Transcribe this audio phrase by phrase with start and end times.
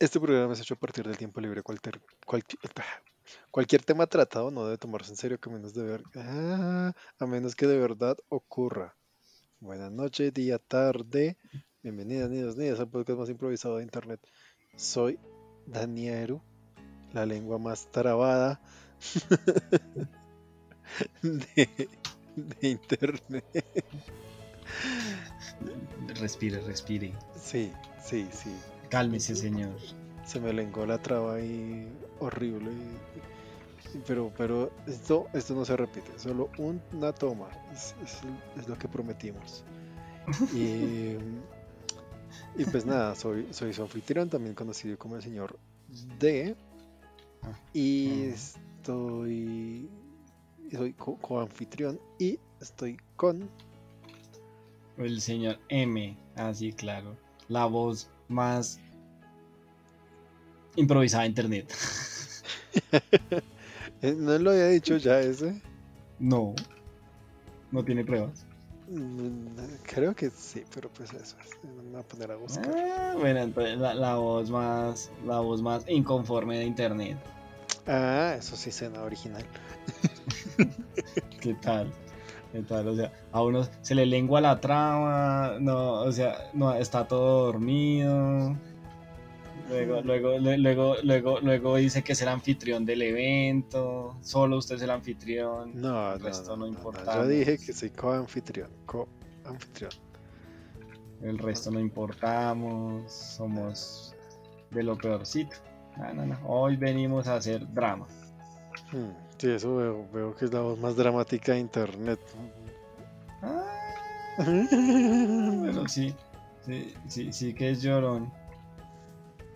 [0.00, 1.60] Este programa es hecho a partir del tiempo libre.
[1.60, 2.60] Cualquier, cualquier,
[3.50, 7.56] cualquier tema tratado no debe tomarse en serio a menos, de ver, ah, a menos
[7.56, 8.94] que de verdad ocurra.
[9.58, 11.36] Buenas noches, día, tarde.
[11.82, 14.20] Bienvenidas, niños, niñas, al podcast más improvisado de internet.
[14.76, 15.18] Soy
[15.66, 16.40] Danieru,
[17.12, 18.60] la lengua más trabada
[21.22, 21.88] de,
[22.36, 23.64] de internet.
[26.20, 27.12] Respire, respire.
[27.34, 28.54] Sí, sí, sí.
[28.88, 29.76] Cálmese, señor.
[30.24, 31.88] Se me lengó la traba ahí
[32.20, 32.70] horrible.
[34.06, 37.48] Pero, pero esto, esto no se repite, solo una toma.
[37.72, 38.20] Es, es-
[38.58, 39.64] es lo que prometimos.
[40.54, 41.16] Y,
[42.56, 45.58] y pues nada, soy, soy su anfitrión, también conocido como el señor
[46.18, 46.54] D.
[47.72, 48.32] Y Mm.
[48.34, 49.88] estoy.
[50.70, 53.48] Soy co- coanfitrión y estoy con.
[54.98, 56.14] El señor M.
[56.36, 57.16] Así, claro.
[57.48, 58.78] La voz más
[60.76, 61.72] improvisada de internet.
[64.00, 65.60] Eh, No lo había dicho ya ese.
[66.20, 66.54] No.
[67.72, 68.46] No tiene pruebas.
[68.88, 69.48] Mm,
[69.82, 71.34] Creo que sí, pero pues eso.
[71.64, 72.72] Me voy a poner a buscar.
[72.76, 75.10] Ah, bueno, entonces la, la voz más.
[75.26, 77.18] La voz más inconforme de internet.
[77.88, 79.44] Ah, eso sí suena original.
[81.40, 81.92] ¿Qué tal?
[82.52, 82.88] ¿Qué tal?
[82.88, 87.46] O sea, a uno se le lengua la trama, no, o sea, no, está todo
[87.46, 88.56] dormido.
[89.68, 94.76] Luego, luego, lue- luego, luego, luego dice que es el anfitrión del evento, solo usted
[94.76, 95.72] es el anfitrión.
[95.74, 97.14] No, el no, resto no, no, no, no, importa.
[97.16, 98.70] Yo dije que soy co-anfitrión.
[98.86, 99.90] Co-anfitrión.
[101.20, 104.14] El resto no importamos, somos
[104.70, 105.56] de lo peorcito.
[105.98, 106.38] No, no, no.
[106.46, 108.06] Hoy venimos a hacer drama.
[108.90, 112.18] Hmm, Sí, eso veo, veo que es la voz más dramática de internet.
[113.42, 113.64] Ah,
[114.38, 116.14] pero sí,
[116.66, 118.32] sí, sí, sí que es llorón.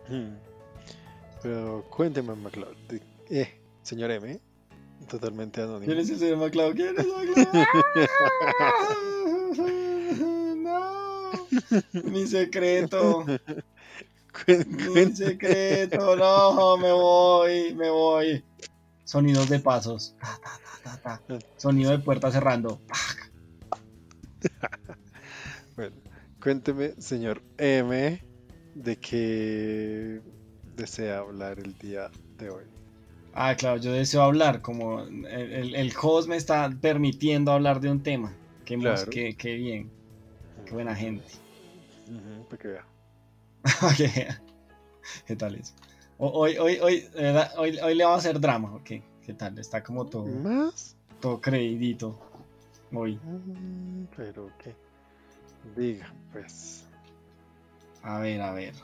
[0.09, 0.35] Hmm.
[1.43, 2.77] Pero cuénteme, MacLeod.
[2.89, 4.39] de- Eh, señor M,
[5.09, 5.87] totalmente anónimo.
[5.87, 6.75] ¿Quién es el señor MacLeod?
[6.75, 7.67] ¿Quién es MacLeod?
[10.57, 11.31] ¡No!
[12.05, 13.25] Mi secreto,
[14.47, 18.45] mi secreto, no, me voy, me voy.
[19.13, 20.17] Sonidos de pasos.
[20.19, 21.39] Ta, ta, ta, ta, ta.
[21.59, 22.81] Sonido de puerta cerrando.
[25.77, 25.97] Bueno,
[26.41, 28.23] cuénteme, señor M,
[28.75, 30.21] de qué
[30.77, 32.65] desea hablar el día de hoy.
[33.35, 37.91] Ah, claro, yo deseo hablar, como el, el, el host me está permitiendo hablar de
[37.91, 38.35] un tema.
[38.67, 39.11] Qué, Claro.
[39.11, 39.91] qué, qué bien,
[40.67, 41.25] qué buena gente.
[42.49, 42.87] Para que vea.
[43.97, 44.29] ¿Qué,
[45.27, 45.75] ¿Qué tal eso?
[46.19, 47.05] Hoy, hoy, hoy,
[47.57, 48.91] hoy, hoy le vamos a hacer drama, ¿ok?
[49.25, 49.59] ¿Qué tal?
[49.59, 50.97] Está como todo, ¿Más?
[51.21, 52.19] todo creidito
[52.93, 53.17] hoy.
[53.17, 54.75] Mm, Pero qué.
[55.77, 56.85] Diga, pues.
[58.03, 58.75] A ver, a ver.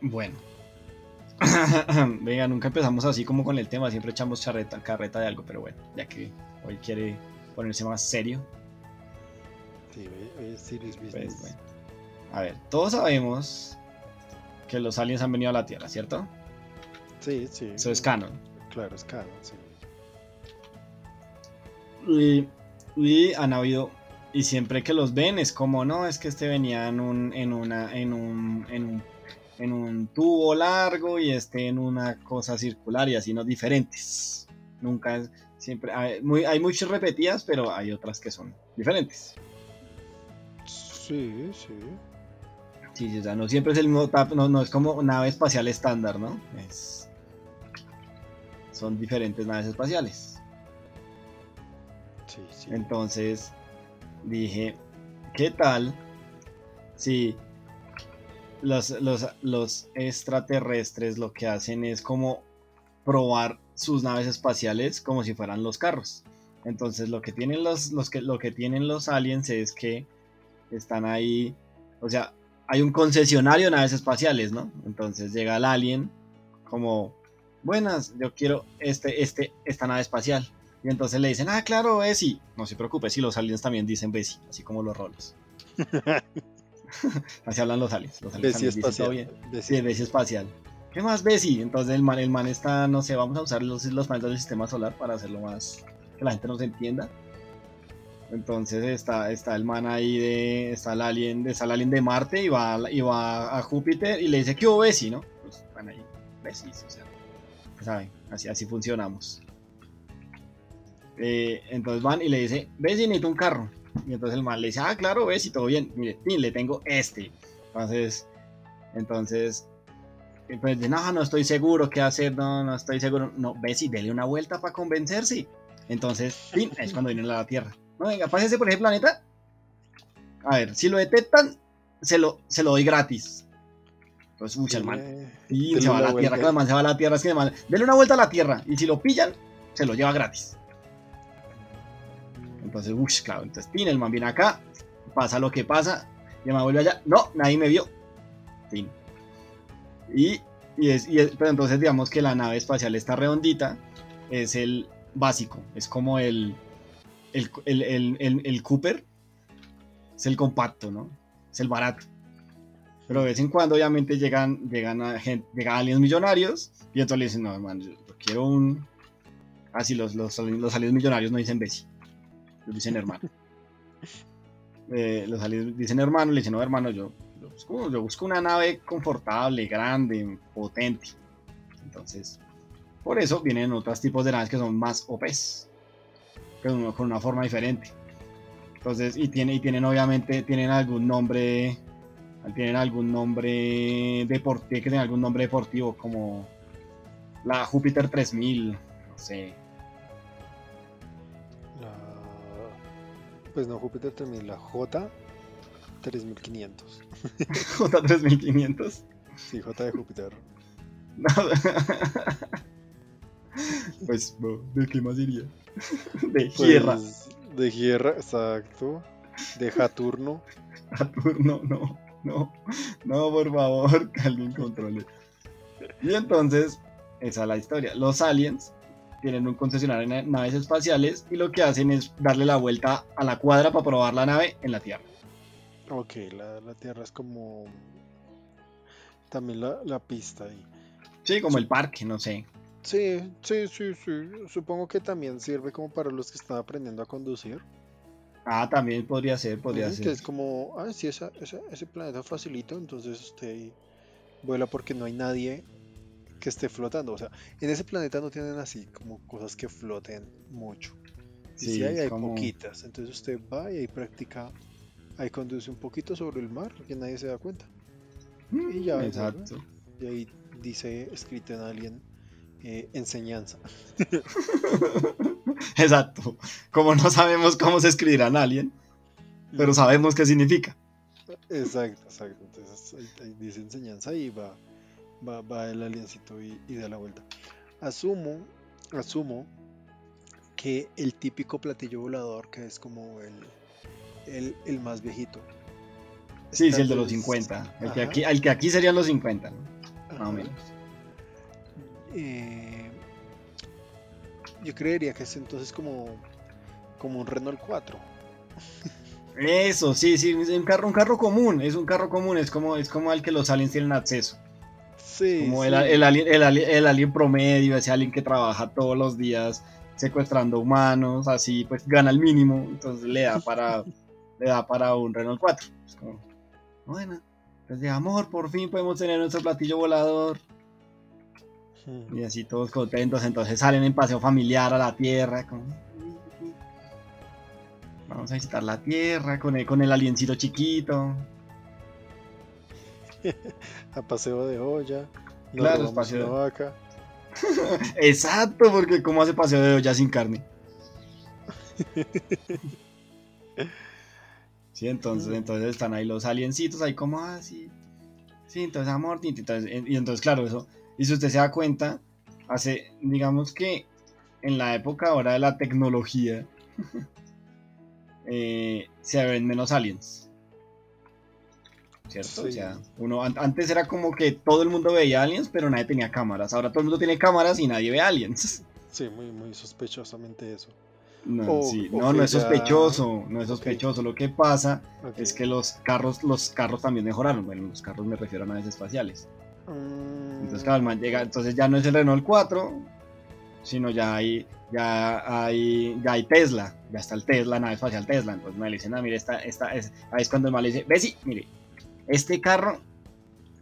[0.00, 0.38] Bueno.
[2.20, 5.60] Venga, nunca empezamos así como con el tema, siempre echamos charreta, carreta de algo, pero
[5.60, 6.30] bueno, ya que
[6.66, 7.16] hoy quiere
[7.54, 8.40] ponerse más serio,
[9.94, 10.06] Sí,
[10.38, 11.40] hoy- es serious pues business.
[11.40, 11.56] bueno.
[12.32, 13.76] A ver, todos sabemos
[14.70, 16.28] que los aliens han venido a la Tierra, ¿cierto?
[17.18, 17.72] Sí, sí.
[17.74, 18.30] Eso es canon.
[18.70, 19.54] Claro, es canon, sí.
[22.06, 22.48] Y,
[22.96, 23.90] y han habido
[24.32, 27.52] y siempre que los ven es como no es que este venía en un en
[27.52, 29.02] una en un en un,
[29.58, 34.46] en un tubo largo y este en una cosa circular y así no diferentes
[34.80, 39.34] nunca es siempre hay, muy, hay muchas repetidas pero hay otras que son diferentes
[41.10, 41.74] Sí, sí.
[43.06, 45.28] Sí, sí, o sea, no siempre es el mismo tap no, no es como nave
[45.28, 47.08] espacial estándar no es
[48.72, 50.40] son diferentes naves espaciales
[52.30, 52.68] Sí, sí.
[52.72, 53.52] Entonces
[54.24, 54.76] dije,
[55.34, 55.94] ¿qué tal
[56.94, 57.34] si
[58.62, 62.42] los, los, los extraterrestres lo que hacen es como
[63.04, 66.22] probar sus naves espaciales como si fueran los carros?
[66.64, 70.06] Entonces lo que tienen los, los que, lo que tienen los aliens es que
[70.70, 71.56] están ahí,
[72.00, 72.32] o sea,
[72.72, 74.70] hay un concesionario de naves espaciales, ¿no?
[74.86, 76.08] Entonces llega el alien
[76.62, 77.12] como,
[77.64, 80.48] buenas, yo quiero este, este, esta nave espacial.
[80.84, 82.40] Y entonces le dicen, ah, claro, Bessie.
[82.56, 85.34] No se preocupe, si los aliens también dicen Bessie, así como los rolos.
[87.44, 88.22] así hablan los aliens.
[88.22, 89.40] Los aliens Bessie también dicen todo espacial.
[89.40, 89.52] bien.
[89.52, 90.46] Bessie Sí, Bessie espacial.
[90.92, 91.62] ¿Qué más Bessie?
[91.62, 94.38] Entonces el man, el man está, no sé, vamos a usar los, los planetas del
[94.38, 95.84] sistema solar para hacerlo más,
[96.16, 97.08] que la gente nos entienda.
[98.32, 102.42] Entonces está, está el man ahí de, está el alien, está el alien de Marte
[102.42, 105.24] y va, y va a Júpiter y le dice, ¿qué hubo Bessie, no?
[105.42, 106.02] Pues van ahí,
[106.44, 107.04] Bessie, o sea,
[107.82, 109.42] saben, así, así funcionamos.
[111.18, 113.68] Eh, entonces van y le dice, Bessie, necesito un carro.
[114.06, 115.92] Y entonces el man le dice, ah, claro, Bessie, todo bien.
[115.96, 117.32] Mire, le tengo este.
[117.66, 118.26] Entonces,
[118.94, 119.66] entonces
[120.58, 123.32] pues no, no estoy seguro qué hacer, no, no estoy seguro.
[123.36, 125.46] No, Bessie, dele una vuelta para convencerse.
[125.88, 127.76] Entonces, fin, es cuando viene a la Tierra.
[128.00, 129.22] No, venga, pásese por ese planeta.
[130.44, 131.56] A ver, si lo detectan,
[132.02, 133.44] se lo, se lo doy gratis.
[134.32, 134.98] Entonces, mucha el man.
[134.98, 137.22] Dele- Y se va a la Tierra, que además se va a la Tierra, es
[137.22, 138.62] que además, dele una vuelta a la Tierra.
[138.66, 139.32] Y si lo pillan,
[139.74, 140.56] se lo lleva gratis.
[142.64, 144.60] Entonces, uff, claro, entonces, tin, el man viene acá,
[145.14, 146.06] pasa lo que pasa,
[146.44, 147.02] y man vuelve allá.
[147.04, 147.86] No, nadie me vio.
[148.70, 148.88] Fin.
[150.14, 150.40] Y,
[150.78, 153.76] y es, y es- pero entonces digamos que la nave espacial está redondita,
[154.30, 156.54] es el básico, es como el,
[157.32, 159.04] el, el, el, el- el Cooper,
[160.16, 161.10] es el compacto, ¿no?
[161.50, 162.06] Es el barato.
[163.08, 167.18] Pero de vez en cuando obviamente llegan, llegan, a gente, llegan aliens millonarios y entonces
[167.18, 168.86] le dicen, no, hermano, yo, yo quiero un...
[169.72, 171.86] Así los, los, los aliens millonarios no dicen Bessie,
[172.64, 173.20] ellos dicen hermano.
[174.92, 178.40] Eh, los aliens dicen hermano, le dicen, no, hermano, yo, yo busco, yo busco una
[178.40, 181.06] nave confortable, grande, potente.
[181.84, 182.40] Entonces,
[183.04, 185.69] por eso vienen otros tipos de naves que son más OPs,
[186.62, 187.90] con, con una forma diferente.
[188.76, 191.76] Entonces, y, tiene, y tienen obviamente, tienen algún nombre,
[192.54, 196.48] tienen algún nombre deportivo, que tienen algún nombre deportivo como
[197.44, 198.78] la Júpiter 3000, no
[199.16, 199.52] sé.
[201.80, 205.08] La- Pues no, Júpiter 3000, la J
[206.02, 207.02] 3500.
[207.38, 209.02] J3500.
[209.36, 210.32] Sí, J de Júpiter.
[211.16, 211.28] No.
[214.06, 215.42] pues, no, ¿de qué más diría?
[216.22, 216.98] De Pues, tierra.
[217.56, 219.02] De Tierra, exacto.
[219.58, 220.42] De Saturno.
[220.96, 222.52] Saturno, no, no,
[223.04, 225.04] no, por favor, que alguien controle.
[226.02, 226.78] Y entonces,
[227.20, 227.94] esa es la historia.
[227.94, 228.72] Los aliens
[229.22, 233.24] tienen un concesionario en naves espaciales y lo que hacen es darle la vuelta a
[233.24, 235.02] la cuadra para probar la nave en la Tierra.
[235.90, 237.64] Ok, la, la Tierra es como.
[239.28, 240.64] También la, la pista ahí.
[241.22, 242.44] Sí, como el parque, no sé.
[242.82, 244.12] Sí, sí, sí, sí.
[244.48, 247.60] Supongo que también sirve como para los que están aprendiendo a conducir.
[248.46, 250.04] Ah, también podría ser, podría ser.
[250.04, 253.70] Que es como, ah, sí, esa, esa- ese planeta facilito, entonces usted
[254.42, 255.62] vuela porque no hay nadie
[256.40, 257.12] que esté flotando.
[257.12, 257.30] O sea,
[257.60, 260.94] en ese planeta no tienen así como cosas que floten mucho.
[261.58, 262.82] Y Sí, si hay, hay como- poquitas.
[262.84, 264.50] Entonces usted va y ahí practica,
[265.18, 267.66] ahí conduce un poquito sobre el mar, que nadie se da cuenta.
[268.50, 269.62] y ya, Exacto.
[270.00, 270.28] Y ahí
[270.62, 272.02] dice, escrito en Alien,
[272.62, 273.58] eh, enseñanza.
[275.76, 276.36] Exacto.
[276.70, 278.72] Como no sabemos cómo se escribirá en Alien,
[279.56, 280.76] pero sabemos qué significa.
[281.48, 282.44] Exacto, exacto.
[282.44, 284.56] Entonces ahí, ahí dice enseñanza y va,
[285.26, 287.22] va, va el aliencito y, y da la vuelta.
[287.80, 288.38] Asumo,
[288.92, 289.46] asumo
[290.56, 293.32] que el típico platillo volador, que es como el,
[294.26, 295.40] el, el más viejito.
[296.50, 297.76] Sí, tal sí, el de los vez- 50.
[297.80, 299.56] El que, aquí, el que aquí serían los 50, ¿no?
[300.18, 300.52] más o menos.
[302.14, 302.90] Eh,
[304.64, 306.08] yo creería que es entonces como,
[306.98, 307.98] como un Renault 4.
[309.36, 312.76] Eso, sí, sí, es un carro, un carro común, es un carro común, es como,
[312.76, 314.38] es como al que los aliens tienen acceso.
[314.96, 315.68] Sí, Como sí.
[315.68, 319.62] el, el alien, el, alien, el alien promedio, ese alien que trabaja todos los días
[319.96, 323.84] secuestrando humanos, así pues gana el mínimo, entonces le da para,
[324.38, 325.68] le da para un Renault 4.
[325.86, 326.18] Es como,
[326.86, 327.20] bueno,
[327.66, 330.38] pues de amor, por fin podemos tener nuestro platillo volador.
[332.14, 335.46] Y así todos contentos, entonces salen en paseo familiar a la tierra.
[335.46, 335.64] como,
[338.08, 341.14] Vamos a visitar la tierra con el, con el aliencito chiquito.
[343.94, 345.06] A paseo de olla.
[345.54, 346.74] Claro, paseo de- vaca.
[348.00, 350.42] Exacto, porque ¿cómo hace paseo de olla sin carne?
[354.72, 357.68] Sí, entonces, entonces están ahí los aliencitos, ahí como así.
[358.46, 360.66] sí, entonces amor, tinti, entonces, en- y entonces claro, eso.
[361.00, 361.98] Y si usted se da cuenta,
[362.46, 363.86] hace, digamos que
[364.42, 366.44] en la época ahora de la tecnología,
[368.26, 370.28] eh, se ven menos aliens.
[372.08, 372.42] ¿Cierto?
[372.42, 372.52] O Sí.
[372.52, 376.10] sea, uno, an- antes era como que todo el mundo veía aliens, pero nadie tenía
[376.10, 376.52] cámaras.
[376.52, 378.62] Ahora todo el mundo tiene cámaras y nadie ve aliens.
[378.92, 380.68] Sí, muy, muy sospechosamente eso.
[381.24, 384.02] No, O- sí, o no, no es sospechoso, no es sospechoso.
[384.02, 384.82] Lo que pasa
[385.16, 387.46] es que los carros, los carros también mejoraron.
[387.46, 389.28] Bueno, los carros me refiero a naves espaciales.
[389.66, 392.72] Entonces, claro, man llega, entonces ya no es el Renault 4,
[393.62, 398.32] sino ya hay, ya hay, ya hay Tesla, ya está el Tesla, nave espacial Tesla.
[398.34, 400.84] Entonces me dicen, ah, mire, esta, esta es, ahí es cuando el man le dice,
[400.88, 401.46] ve sí, mire,
[402.08, 402.80] este carro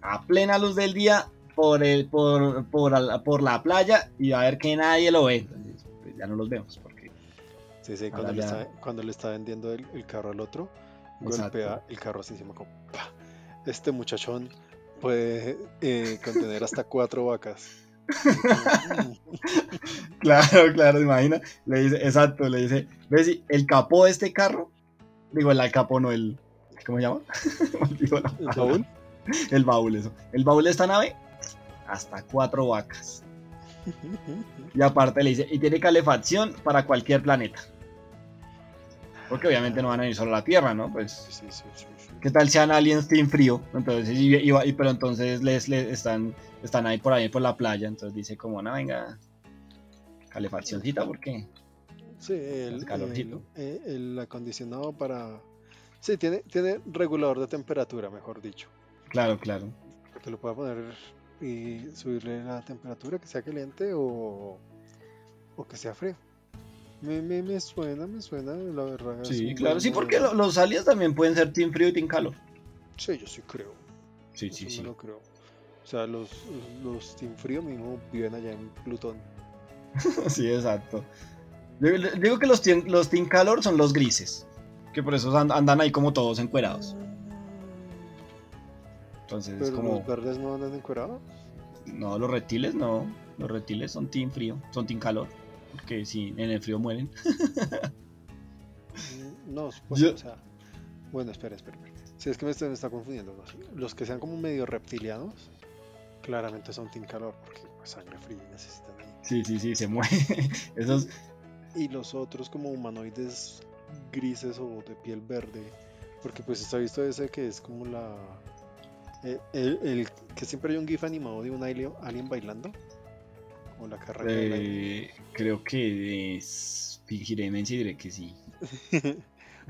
[0.01, 4.45] a plena luz del día por el, por, por, por la playa y va a
[4.45, 5.37] ver que nadie lo ve.
[5.39, 7.11] Entonces, pues ya no los vemos porque
[7.83, 10.69] Sí, sí, cuando, le ya- está, cuando le está vendiendo el, el carro al otro,
[11.23, 11.43] Exacto.
[11.59, 13.11] golpea el carro así encima como ¡pa!
[13.67, 14.49] Este muchachón
[15.01, 17.85] puede eh, contener hasta cuatro vacas.
[20.21, 21.41] claro, claro, imagina.
[21.67, 23.41] Le dice, exacto, le dice, ¿ves?
[23.49, 24.71] El capó de este carro,
[25.33, 26.39] digo, el capó no, el,
[26.87, 27.21] ¿cómo se llama?
[28.41, 28.87] ¿El baúl?
[29.51, 30.13] El baúl, eso.
[30.33, 31.15] El baúl de esta nave,
[31.87, 33.23] hasta cuatro vacas.
[34.75, 37.61] Y aparte le dice, y tiene calefacción para cualquier planeta.
[39.29, 40.91] Porque obviamente no van a ir solo a la Tierra, ¿no?
[40.91, 41.13] Pues.
[41.29, 41.87] Sí, sí, sí,
[42.21, 43.63] ¿Qué tal sean aliens team frío?
[43.75, 47.87] Entonces, y, pero entonces les, están, están ahí por ahí por la playa.
[47.87, 49.19] Entonces dice como, no, venga,
[50.31, 51.47] calefaccióncita, ¿por qué?
[52.19, 53.43] Sí, el, calorcito.
[53.55, 55.41] El, el, acondicionado para...
[56.01, 58.69] Sí, tiene, tiene regulador de temperatura, mejor dicho.
[59.09, 59.73] Claro, claro.
[60.23, 60.95] Que lo pueda poner
[61.41, 64.59] y subirle la temperatura, que sea caliente o,
[65.57, 66.17] o que sea frío.
[67.01, 69.23] Me, me, me, suena, me suena, la verdad.
[69.23, 72.35] Sí, claro, sí, porque los aliens también pueden ser team frío y team calor.
[72.97, 73.73] Sí, yo sí creo.
[74.35, 74.83] Sí, sí, sí.
[74.83, 75.21] lo creo.
[75.83, 76.31] O sea, los,
[76.83, 79.17] los team frío mismo viven allá en Plutón.
[80.29, 81.05] sí, exacto.
[81.81, 84.47] Digo que los team, los team calor son los grises.
[84.93, 86.97] Que por eso andan ahí como todos encuerados.
[89.23, 89.95] Entonces, ¿Pero como...
[89.95, 91.21] los verdes no andan encuerados?
[91.87, 93.07] No, los reptiles no.
[93.39, 95.29] Los reptiles son team frío, son team calor.
[95.73, 97.11] Porque si en el frío mueren.
[98.99, 100.37] Mm, no, pues, o sea.
[101.13, 101.79] Bueno, espera, espera.
[102.17, 103.35] Si es que me está, confundiendo.
[103.75, 105.51] Los que sean como medio reptilianos,
[106.23, 108.97] claramente son Team Calor, porque pues, sangre fría necesitan.
[109.23, 110.11] Sí, sí, sí, se muere.
[110.77, 111.09] Esos...
[111.77, 113.61] Y los otros como humanoides
[114.11, 115.63] grises o de piel verde,
[116.23, 118.17] porque pues está visto ese que es como la...
[119.23, 122.73] Eh, el, que siempre hay un GIF animado de un alien, alien bailando.
[123.81, 124.31] O la carrera.
[124.33, 127.03] Eh, creo que es...
[127.07, 128.35] fingiré y diré que sí.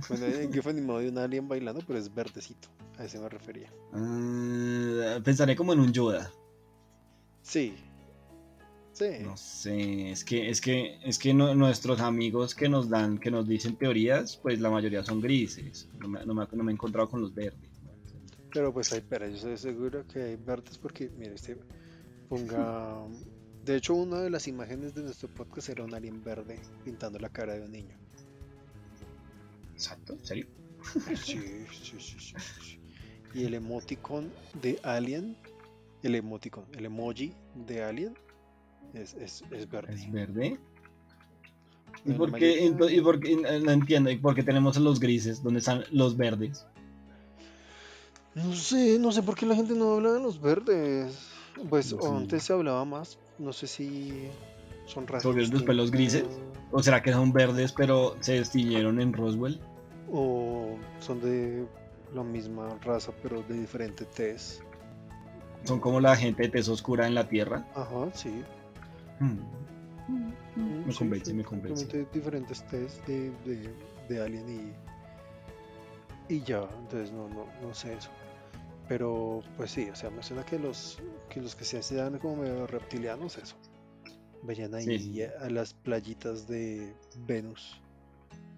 [0.09, 2.69] bueno, hay un GIF animado de un alien bailando, pero es verdecito.
[2.99, 3.73] A ese me refería.
[3.93, 6.33] Ah, pensaré como en un Yoda.
[7.43, 7.75] Sí,
[9.23, 13.47] no sé, es que, es que, es que nuestros amigos que nos dan, que nos
[13.47, 15.89] dicen teorías, pues la mayoría son grises.
[16.01, 17.71] No me, no me, he encontrado con los verdes.
[18.53, 21.59] Pero pues hay, pero yo estoy seguro que hay verdes porque, mire, este
[22.29, 23.07] ponga.
[23.69, 27.29] De hecho, una de las imágenes de nuestro podcast era un alien verde pintando la
[27.29, 27.95] cara de un niño.
[29.75, 30.47] Exacto, ¿en serio?
[31.23, 32.81] Sí, sí, sí, sí,
[33.35, 34.33] Y el emoticon
[34.63, 35.37] de Alien,
[36.03, 37.35] el emoticon, el emoji
[37.67, 38.15] de Alien
[38.95, 39.93] es, es, es verde.
[39.93, 40.59] ¿Es verde?
[42.07, 45.43] ¿Y por, qué, y por qué, no entiendo, ¿y por qué tenemos los grises?
[45.43, 46.65] ¿Dónde están los verdes?
[48.35, 51.29] No sé, no sé por qué la gente no habla de los verdes.
[51.69, 54.29] Pues antes se hablaba más, no sé si
[54.87, 55.23] son razas.
[55.23, 56.25] ¿Son los pelos grises?
[56.71, 59.61] ¿O será que son verdes pero se destiñeron en Roswell?
[60.13, 61.67] ¿O son de
[62.15, 64.63] la misma raza pero de diferente tez?
[65.65, 67.67] ¿Son como la gente de tez oscura en la Tierra?
[67.75, 68.43] Ajá, sí.
[69.21, 70.87] Mm.
[70.87, 72.07] Me convence, me convence.
[72.13, 73.31] diferentes test de,
[74.09, 74.75] de, Alien
[76.29, 78.09] y, y ya, entonces no, no, no sé eso.
[78.89, 82.37] Pero pues sí, o sea, me suena que los que los que se hacían como
[82.37, 83.57] medio reptilianos, eso.
[84.43, 86.95] Vayan ahí a las playitas de
[87.27, 87.81] Venus.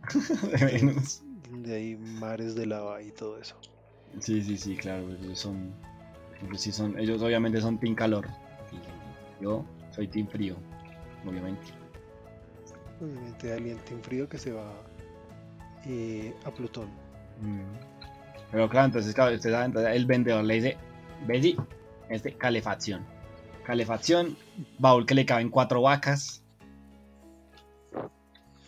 [0.58, 1.22] de Venus.
[1.50, 3.56] De ahí mares de lava y todo eso.
[4.20, 5.72] Sí, sí, sí, claro, son,
[6.56, 8.28] sí son, ellos obviamente son team calor.
[9.40, 10.56] Yo soy Team Frío,
[11.26, 11.62] obviamente.
[13.00, 14.70] Obviamente alguien Team Frío que se va
[15.86, 16.88] eh, a Plutón.
[17.40, 17.89] Mm.
[18.50, 20.76] Pero claro, entonces, claro, usted el vendedor le dice,
[21.26, 21.56] Bessie,
[22.08, 23.04] este, calefacción.
[23.64, 24.36] Calefacción,
[24.78, 26.42] baúl que le caben cuatro vacas.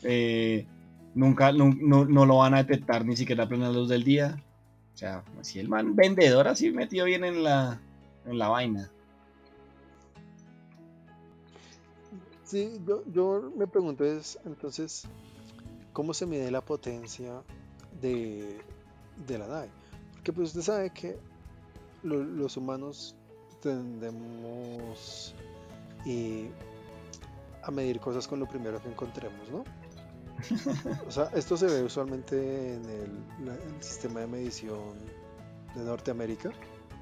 [0.05, 0.67] Eh,
[1.15, 4.37] nunca, no, no, lo van a detectar ni siquiera a plena luz del día.
[4.95, 7.81] O sea, así el man vendedor así metido bien en la,
[8.27, 8.91] en la vaina.
[12.45, 15.09] Sí, yo, yo me pregunto es entonces,
[15.93, 17.43] ¿cómo se mide la potencia
[18.01, 18.61] de,
[19.29, 19.71] la nave?
[20.13, 21.19] Porque pues usted sabe que
[22.03, 23.17] los humanos
[23.61, 25.35] tendemos
[26.07, 26.51] eh,
[27.63, 29.65] a medir cosas con lo primero que encontremos, ¿no?
[31.07, 34.99] O sea, esto se ve usualmente en el, sistema de medición
[35.75, 36.51] de Norteamérica.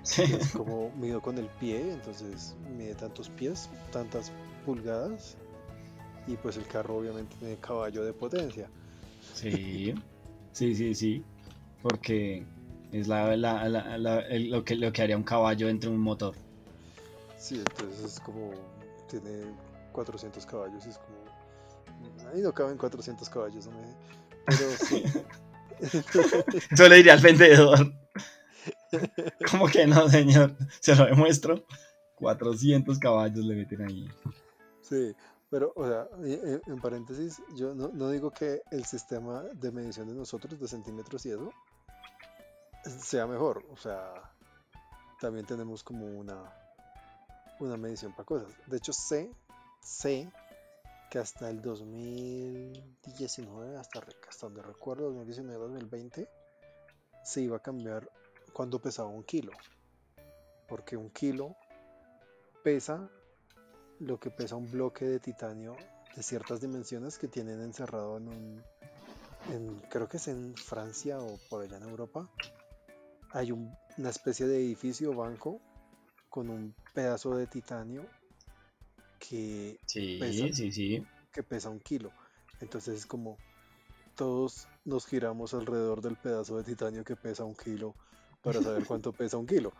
[0.02, 4.32] Es como mido con el pie, entonces mide tantos pies, tantas
[4.64, 5.36] pulgadas
[6.26, 8.68] y pues el carro obviamente tiene caballo de potencia.
[9.34, 9.94] Sí,
[10.52, 11.24] sí, sí, sí,
[11.82, 12.44] porque
[12.92, 16.34] es la, lo, que, lo que haría un caballo entre un motor.
[17.38, 18.50] Sí, entonces es como,
[19.08, 19.44] tiene
[19.92, 23.72] 400 caballos y es como, ahí no caben 400 caballos, ¿no?
[24.46, 25.04] pero sí.
[26.70, 27.92] Eso le diría al vendedor.
[29.50, 30.54] ¿Cómo que no, señor?
[30.80, 31.64] Se lo demuestro.
[32.16, 34.08] 400 caballos le meten ahí.
[34.82, 35.14] Sí,
[35.48, 40.08] pero, o sea, en, en paréntesis, yo no, no digo que el sistema de medición
[40.08, 41.50] de nosotros, de centímetros y eso,
[42.84, 43.64] sea mejor.
[43.70, 44.32] O sea,
[45.20, 46.54] también tenemos como una,
[47.58, 48.52] una medición para cosas.
[48.66, 49.28] De hecho, sé,
[49.82, 50.30] sé
[51.10, 56.28] que hasta el 2019, hasta, hasta donde recuerdo, 2019-2020,
[57.24, 58.08] se iba a cambiar
[58.52, 59.50] cuando pesaba un kilo.
[60.68, 61.56] Porque un kilo
[62.62, 63.10] pesa
[63.98, 65.76] lo que pesa un bloque de titanio
[66.16, 68.64] de ciertas dimensiones que tienen encerrado en un,
[69.90, 72.28] creo que es en Francia o por allá en Europa,
[73.32, 75.60] hay un- una especie de edificio banco
[76.28, 78.06] con un pedazo de titanio
[79.18, 80.48] que, Sí, Pesa.
[80.52, 81.04] sí, sí.
[81.32, 82.10] que pesa un kilo.
[82.60, 83.36] Entonces es como
[84.16, 87.94] todos nos giramos alrededor del pedazo de titanio que pesa un kilo
[88.42, 89.72] para saber cuánto pesa un kilo.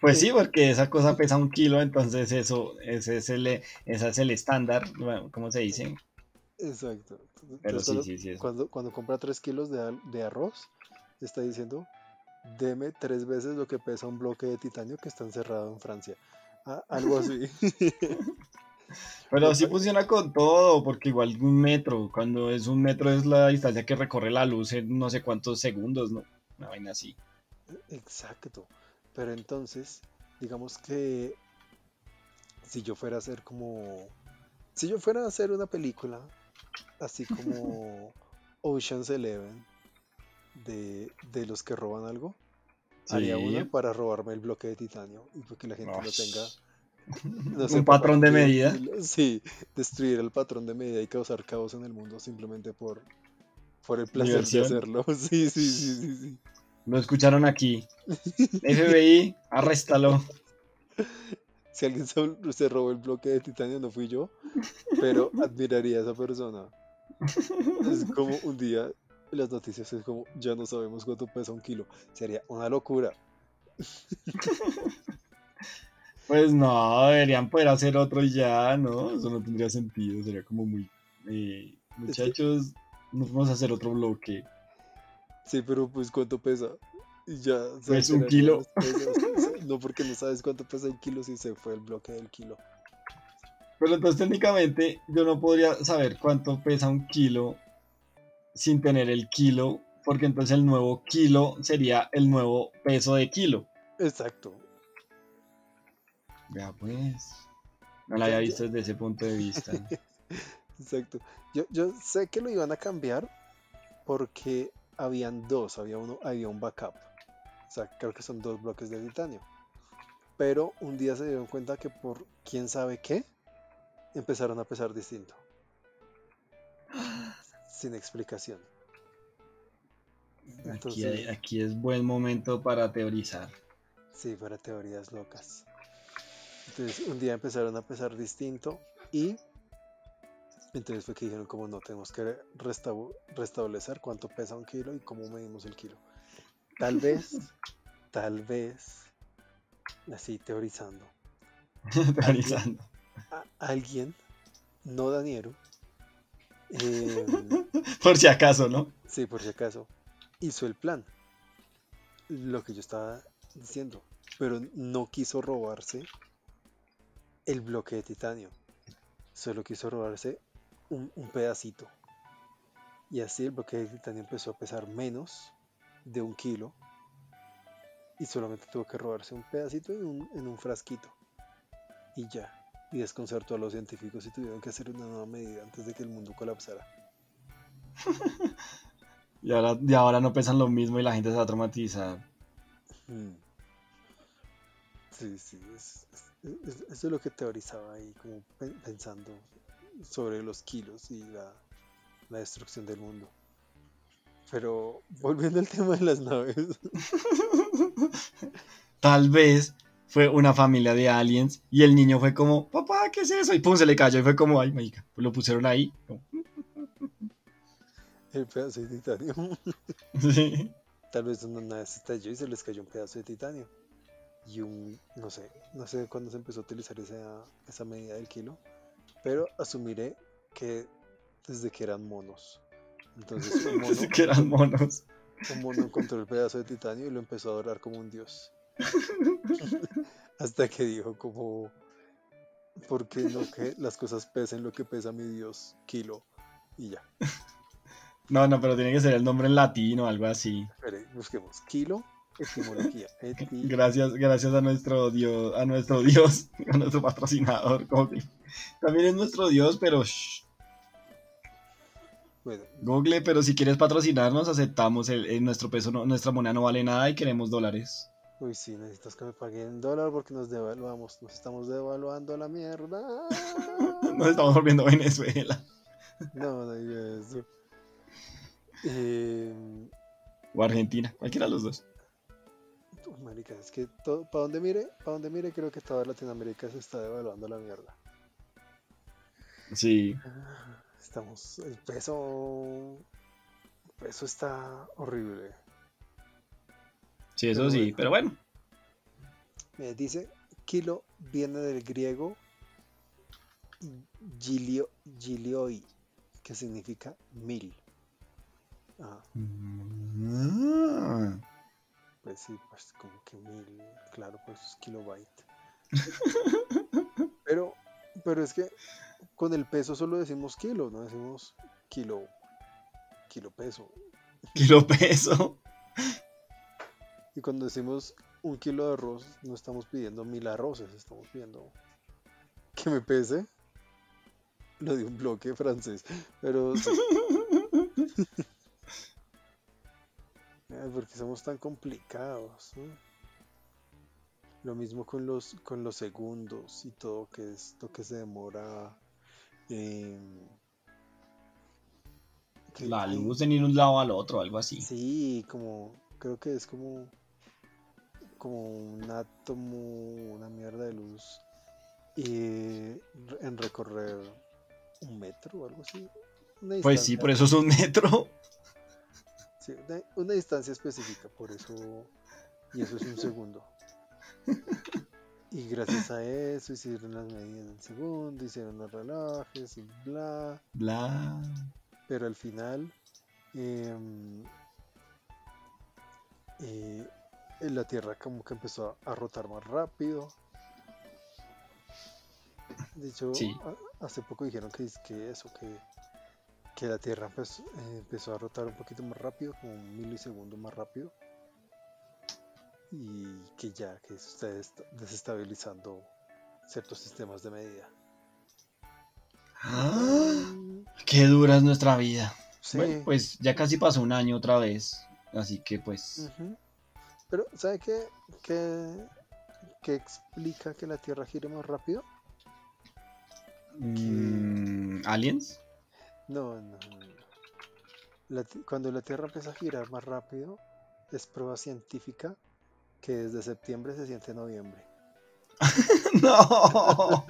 [0.00, 4.18] Pues sí, porque esa cosa pesa un kilo, entonces eso, ese es el, ese es
[4.18, 5.94] el estándar, bueno, ¿cómo se dice?
[6.58, 7.18] Exacto.
[7.62, 8.36] Pero sí, cuando- sí, sí.
[8.36, 10.68] Cuando, cuando compra 3 kilos de, de arroz,
[11.24, 11.86] está diciendo,
[12.58, 16.14] deme tres veces lo que pesa un bloque de titanio que está encerrado en Francia.
[16.66, 17.48] Ah, algo así.
[19.30, 23.48] Pero sí funciona con todo, porque igual un metro, cuando es un metro es la
[23.48, 26.22] distancia que recorre la luz en no sé cuántos segundos, ¿no?
[26.58, 27.16] Una vaina así.
[27.88, 28.66] Exacto.
[29.14, 30.02] Pero entonces,
[30.40, 31.34] digamos que
[32.62, 34.08] si yo fuera a hacer como...
[34.74, 36.20] Si yo fuera a hacer una película,
[37.00, 38.12] así como
[38.60, 39.64] Ocean's Eleven,
[40.64, 42.34] de, de los que roban algo,
[43.10, 46.16] haría una para robarme el bloque de titanio y porque la gente lo Ush.
[46.16, 47.56] tenga...
[47.56, 48.76] no un patrón de medida.
[49.00, 49.42] Sí,
[49.74, 53.00] destruir el patrón de medida y causar caos en el mundo simplemente por,
[53.86, 54.62] por el placer Diversión.
[54.62, 55.04] de hacerlo.
[55.14, 56.38] Sí, sí, sí, sí, sí.
[56.86, 57.86] Lo escucharon aquí.
[58.06, 60.22] FBI, arréstalo.
[61.72, 64.30] Si alguien se, robó el bloque de titanio, no fui yo,
[64.98, 66.68] pero admiraría a esa persona.
[67.90, 68.90] Es como un día,
[69.32, 71.86] las noticias es como, ya no sabemos cuánto pesa un kilo.
[72.12, 73.12] Sería una locura.
[76.26, 79.12] Pues no, deberían poder hacer otro y ya, ¿no?
[79.12, 80.90] Eso no tendría sentido, sería como muy...
[81.28, 82.72] eh, muchachos,
[83.12, 84.42] nos vamos a hacer otro bloque.
[85.44, 86.66] Sí, pero pues cuánto pesa.
[87.26, 87.58] Y ya.
[87.86, 88.62] Pues, un kilo.
[89.64, 92.56] No, porque no sabes cuánto pesa el kilo si se fue el bloque del kilo.
[93.78, 97.56] Pero entonces técnicamente yo no podría saber cuánto pesa un kilo
[98.56, 103.68] sin tener el kilo, porque entonces el nuevo kilo sería el nuevo peso de kilo.
[103.98, 104.54] Exacto.
[106.48, 107.24] Vea pues.
[108.08, 109.72] No la había visto desde ese punto de vista.
[110.80, 111.18] Exacto.
[111.54, 113.28] Yo, yo sé que lo iban a cambiar
[114.04, 116.94] porque habían dos, había uno, había un backup.
[116.94, 119.40] O sea, creo que son dos bloques de titanio.
[120.36, 123.24] Pero un día se dieron cuenta que por quién sabe qué,
[124.14, 125.34] empezaron a pesar distinto.
[127.76, 128.58] Sin explicación.
[130.60, 133.50] Aquí, Entonces, aquí es buen momento para teorizar.
[134.12, 135.64] sí, para teorías locas.
[136.68, 138.80] Entonces, un día empezaron a pesar distinto
[139.12, 139.36] y
[140.72, 142.36] entonces fue que dijeron como no tenemos que
[143.34, 145.96] restablecer cuánto pesa un kilo y cómo medimos el kilo.
[146.78, 147.36] Tal vez,
[148.10, 149.02] tal vez,
[150.12, 151.06] así teorizando,
[152.20, 152.82] Teorizando.
[153.30, 154.14] a- alguien,
[154.84, 155.54] no Daniero,
[156.70, 157.26] eh,
[158.02, 158.92] Por si acaso, ¿no?
[159.08, 159.86] sí, por si acaso,
[160.40, 161.04] hizo el plan,
[162.28, 163.22] lo que yo estaba
[163.54, 164.02] diciendo,
[164.38, 166.04] pero no quiso robarse
[167.46, 168.50] el bloque de titanio,
[169.32, 170.38] solo quiso robarse
[170.90, 171.88] un, un pedacito.
[173.10, 175.52] Y así el bloque de titanio empezó a pesar menos
[176.04, 176.72] de un kilo
[178.18, 181.12] y solamente tuvo que robarse un pedacito en un, en un frasquito.
[182.16, 182.52] Y ya.
[182.92, 186.02] Y desconcertó a los científicos y tuvieron que hacer una nueva medida antes de que
[186.02, 186.86] el mundo colapsara.
[189.42, 192.18] Y ahora, y ahora no pesan lo mismo y la gente se va a traumatizar.
[193.06, 193.30] Mm.
[195.12, 199.30] Sí, sí, es- es- es- eso es lo que teorizaba ahí, como pe- pensando
[200.02, 201.52] sobre los kilos y la,
[202.30, 203.28] la destrucción del mundo.
[204.50, 206.56] Pero volviendo al tema de las naves,
[209.00, 209.74] Tal vez
[210.06, 213.54] fue una familia de aliens y el niño fue como, papá, ¿qué es eso?
[213.54, 215.92] Y pum, se le cayó y fue como, ay, marica, pues lo pusieron ahí.
[216.06, 216.22] Como,
[218.32, 219.34] el pedazo de titanio,
[220.20, 220.70] sí.
[221.12, 223.68] tal vez una nave se estalló y se les cayó un pedazo de titanio.
[224.46, 228.28] Y un, no sé, no sé cuándo se empezó a utilizar esa, esa medida del
[228.28, 228.56] kilo,
[229.24, 230.14] pero asumiré
[230.54, 230.86] que
[231.48, 232.60] desde que eran monos.
[233.16, 235.02] Entonces, un mono, que eran monos.
[235.52, 238.52] un mono encontró el pedazo de titanio y lo empezó a adorar como un dios.
[240.38, 241.70] Hasta que dijo como,
[242.88, 245.76] ¿por qué no que las cosas pesen lo que pesa mi dios?
[245.86, 246.22] Kilo.
[246.76, 247.02] Y ya.
[248.28, 250.66] No, no, pero tiene que ser el nombre en latino o algo así.
[250.76, 251.60] Espere, busquemos.
[251.68, 252.04] Kilo,
[252.38, 253.06] etimología.
[253.22, 257.86] Eti- Gracias, gracias a nuestro dios, a nuestro dios, a nuestro patrocinador.
[257.86, 258.22] Google.
[258.80, 260.42] También es nuestro dios, pero shh,
[262.44, 265.08] Bueno, Google, pero si quieres patrocinarnos, aceptamos.
[265.08, 268.10] El, el- nuestro peso, no- nuestra moneda no vale nada y queremos dólares.
[268.40, 271.18] Uy, sí, necesitas que me paguen en dólar porque nos devaluamos.
[271.22, 273.02] Nos estamos devaluando a la mierda.
[274.16, 275.62] Nos estamos volviendo Venezuela.
[276.34, 277.44] No, no diga eso.
[278.84, 279.88] Eh,
[280.54, 281.84] O Argentina, cualquiera de los dos.
[283.06, 286.70] uy, marica, es que todo, para donde mire, para donde mire, creo que toda Latinoamérica
[286.70, 287.96] se está devaluando a la mierda.
[289.74, 290.14] Sí.
[291.00, 292.98] Estamos, el peso,
[293.84, 295.54] el peso está horrible.
[297.36, 297.96] Sí, eso Pero sí, bueno.
[297.96, 298.36] pero bueno.
[299.78, 300.28] Me dice,
[300.64, 302.36] kilo viene del griego
[304.40, 305.82] gilio, gilioi,
[306.42, 307.74] que significa mil.
[309.00, 311.40] Ah, Mm.
[312.24, 315.44] pues sí, pues como que mil, claro, pues es kilobyte.
[317.44, 317.74] Pero,
[318.24, 318.68] pero es que
[319.36, 321.54] con el peso solo decimos kilo, no decimos
[321.88, 322.26] kilo,
[323.28, 323.88] kilo peso.
[324.54, 325.58] Kilo peso.
[327.36, 331.70] Y cuando decimos un kilo de arroz, no estamos pidiendo mil arroces, estamos pidiendo
[332.74, 333.46] que me pese
[334.80, 336.04] lo de un bloque francés.
[336.40, 336.74] Pero
[340.92, 342.72] porque somos tan complicados.
[342.76, 342.84] ¿no?
[344.64, 348.96] Lo mismo con los con los segundos y todo que es lo que se demora.
[349.68, 350.38] em,
[352.74, 354.80] que- La luz en ir de un lado al otro, algo así.
[354.80, 357.08] Sí, como creo que es como
[358.46, 359.76] como un átomo,
[360.34, 361.42] una mierda de luz
[362.14, 363.00] eh,
[363.40, 364.20] en recorrer
[365.00, 366.08] un metro o algo así.
[366.80, 368.28] Pues sí, por eso es un metro.
[369.58, 372.08] sí, una, una distancia específica, por eso
[372.72, 373.64] y eso es un segundo.
[375.50, 380.60] Y gracias a eso hicieron las medidas del segundo, hicieron los relojes y bla.
[380.74, 381.40] Bla.
[382.06, 382.92] pero al final
[383.54, 384.44] em,
[386.60, 387.08] eh,
[387.60, 390.28] la Tierra como que empezó a, rotar más rápido.
[392.94, 393.54] De hecho, Sí.
[393.64, 395.78] a- hace poco dijeron que, que eso, que,
[396.74, 400.56] que la Tierra empezó, eh, empezó a rotar un poquito más rápido, como un milisegundo
[400.56, 401.12] más rápido.
[402.92, 406.02] Y que ya, que eso está desestabilizando
[406.66, 407.88] ciertos sistemas de medida.
[409.62, 410.54] ¡Ah!
[411.04, 412.34] Qué dura es nuestra vida.
[412.60, 412.78] Sí.
[412.78, 415.06] Bueno, pues ya casi pasó un año otra vez.
[415.32, 416.30] Así que pues.
[417.28, 418.08] Pero, ¿sabe qué,
[418.42, 419.08] qué,
[419.82, 422.04] qué explica que la Tierra gire más rápido?
[423.78, 425.60] mm, ¿Aliens?
[426.28, 426.78] No, no.
[428.28, 430.58] La cuando la Tierra empieza a girar más rápido,
[431.12, 432.36] es prueba científica
[433.00, 434.95] que desde septiembre se siente noviembre.
[436.22, 437.26] No,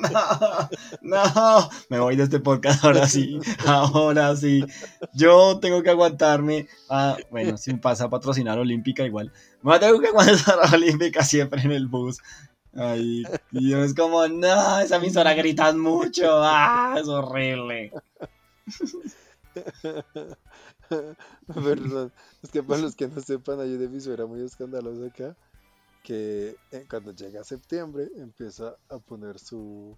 [0.00, 0.68] no,
[1.02, 4.64] no, me voy de este podcast ahora sí, ahora sí.
[5.14, 6.66] Yo tengo que aguantarme.
[6.88, 9.32] A, bueno, si pasa a patrocinar Olímpica igual,
[9.62, 12.18] me tengo que aguantar a Olímpica siempre en el bus.
[12.74, 17.92] Ay, y es como, no, esa emisora gritan mucho, ah, es horrible.
[21.46, 25.36] Perdón, es que para los que no sepan, hay una emisora muy escandalosa acá
[26.08, 26.56] que
[26.88, 29.94] cuando llega septiembre empieza a poner su,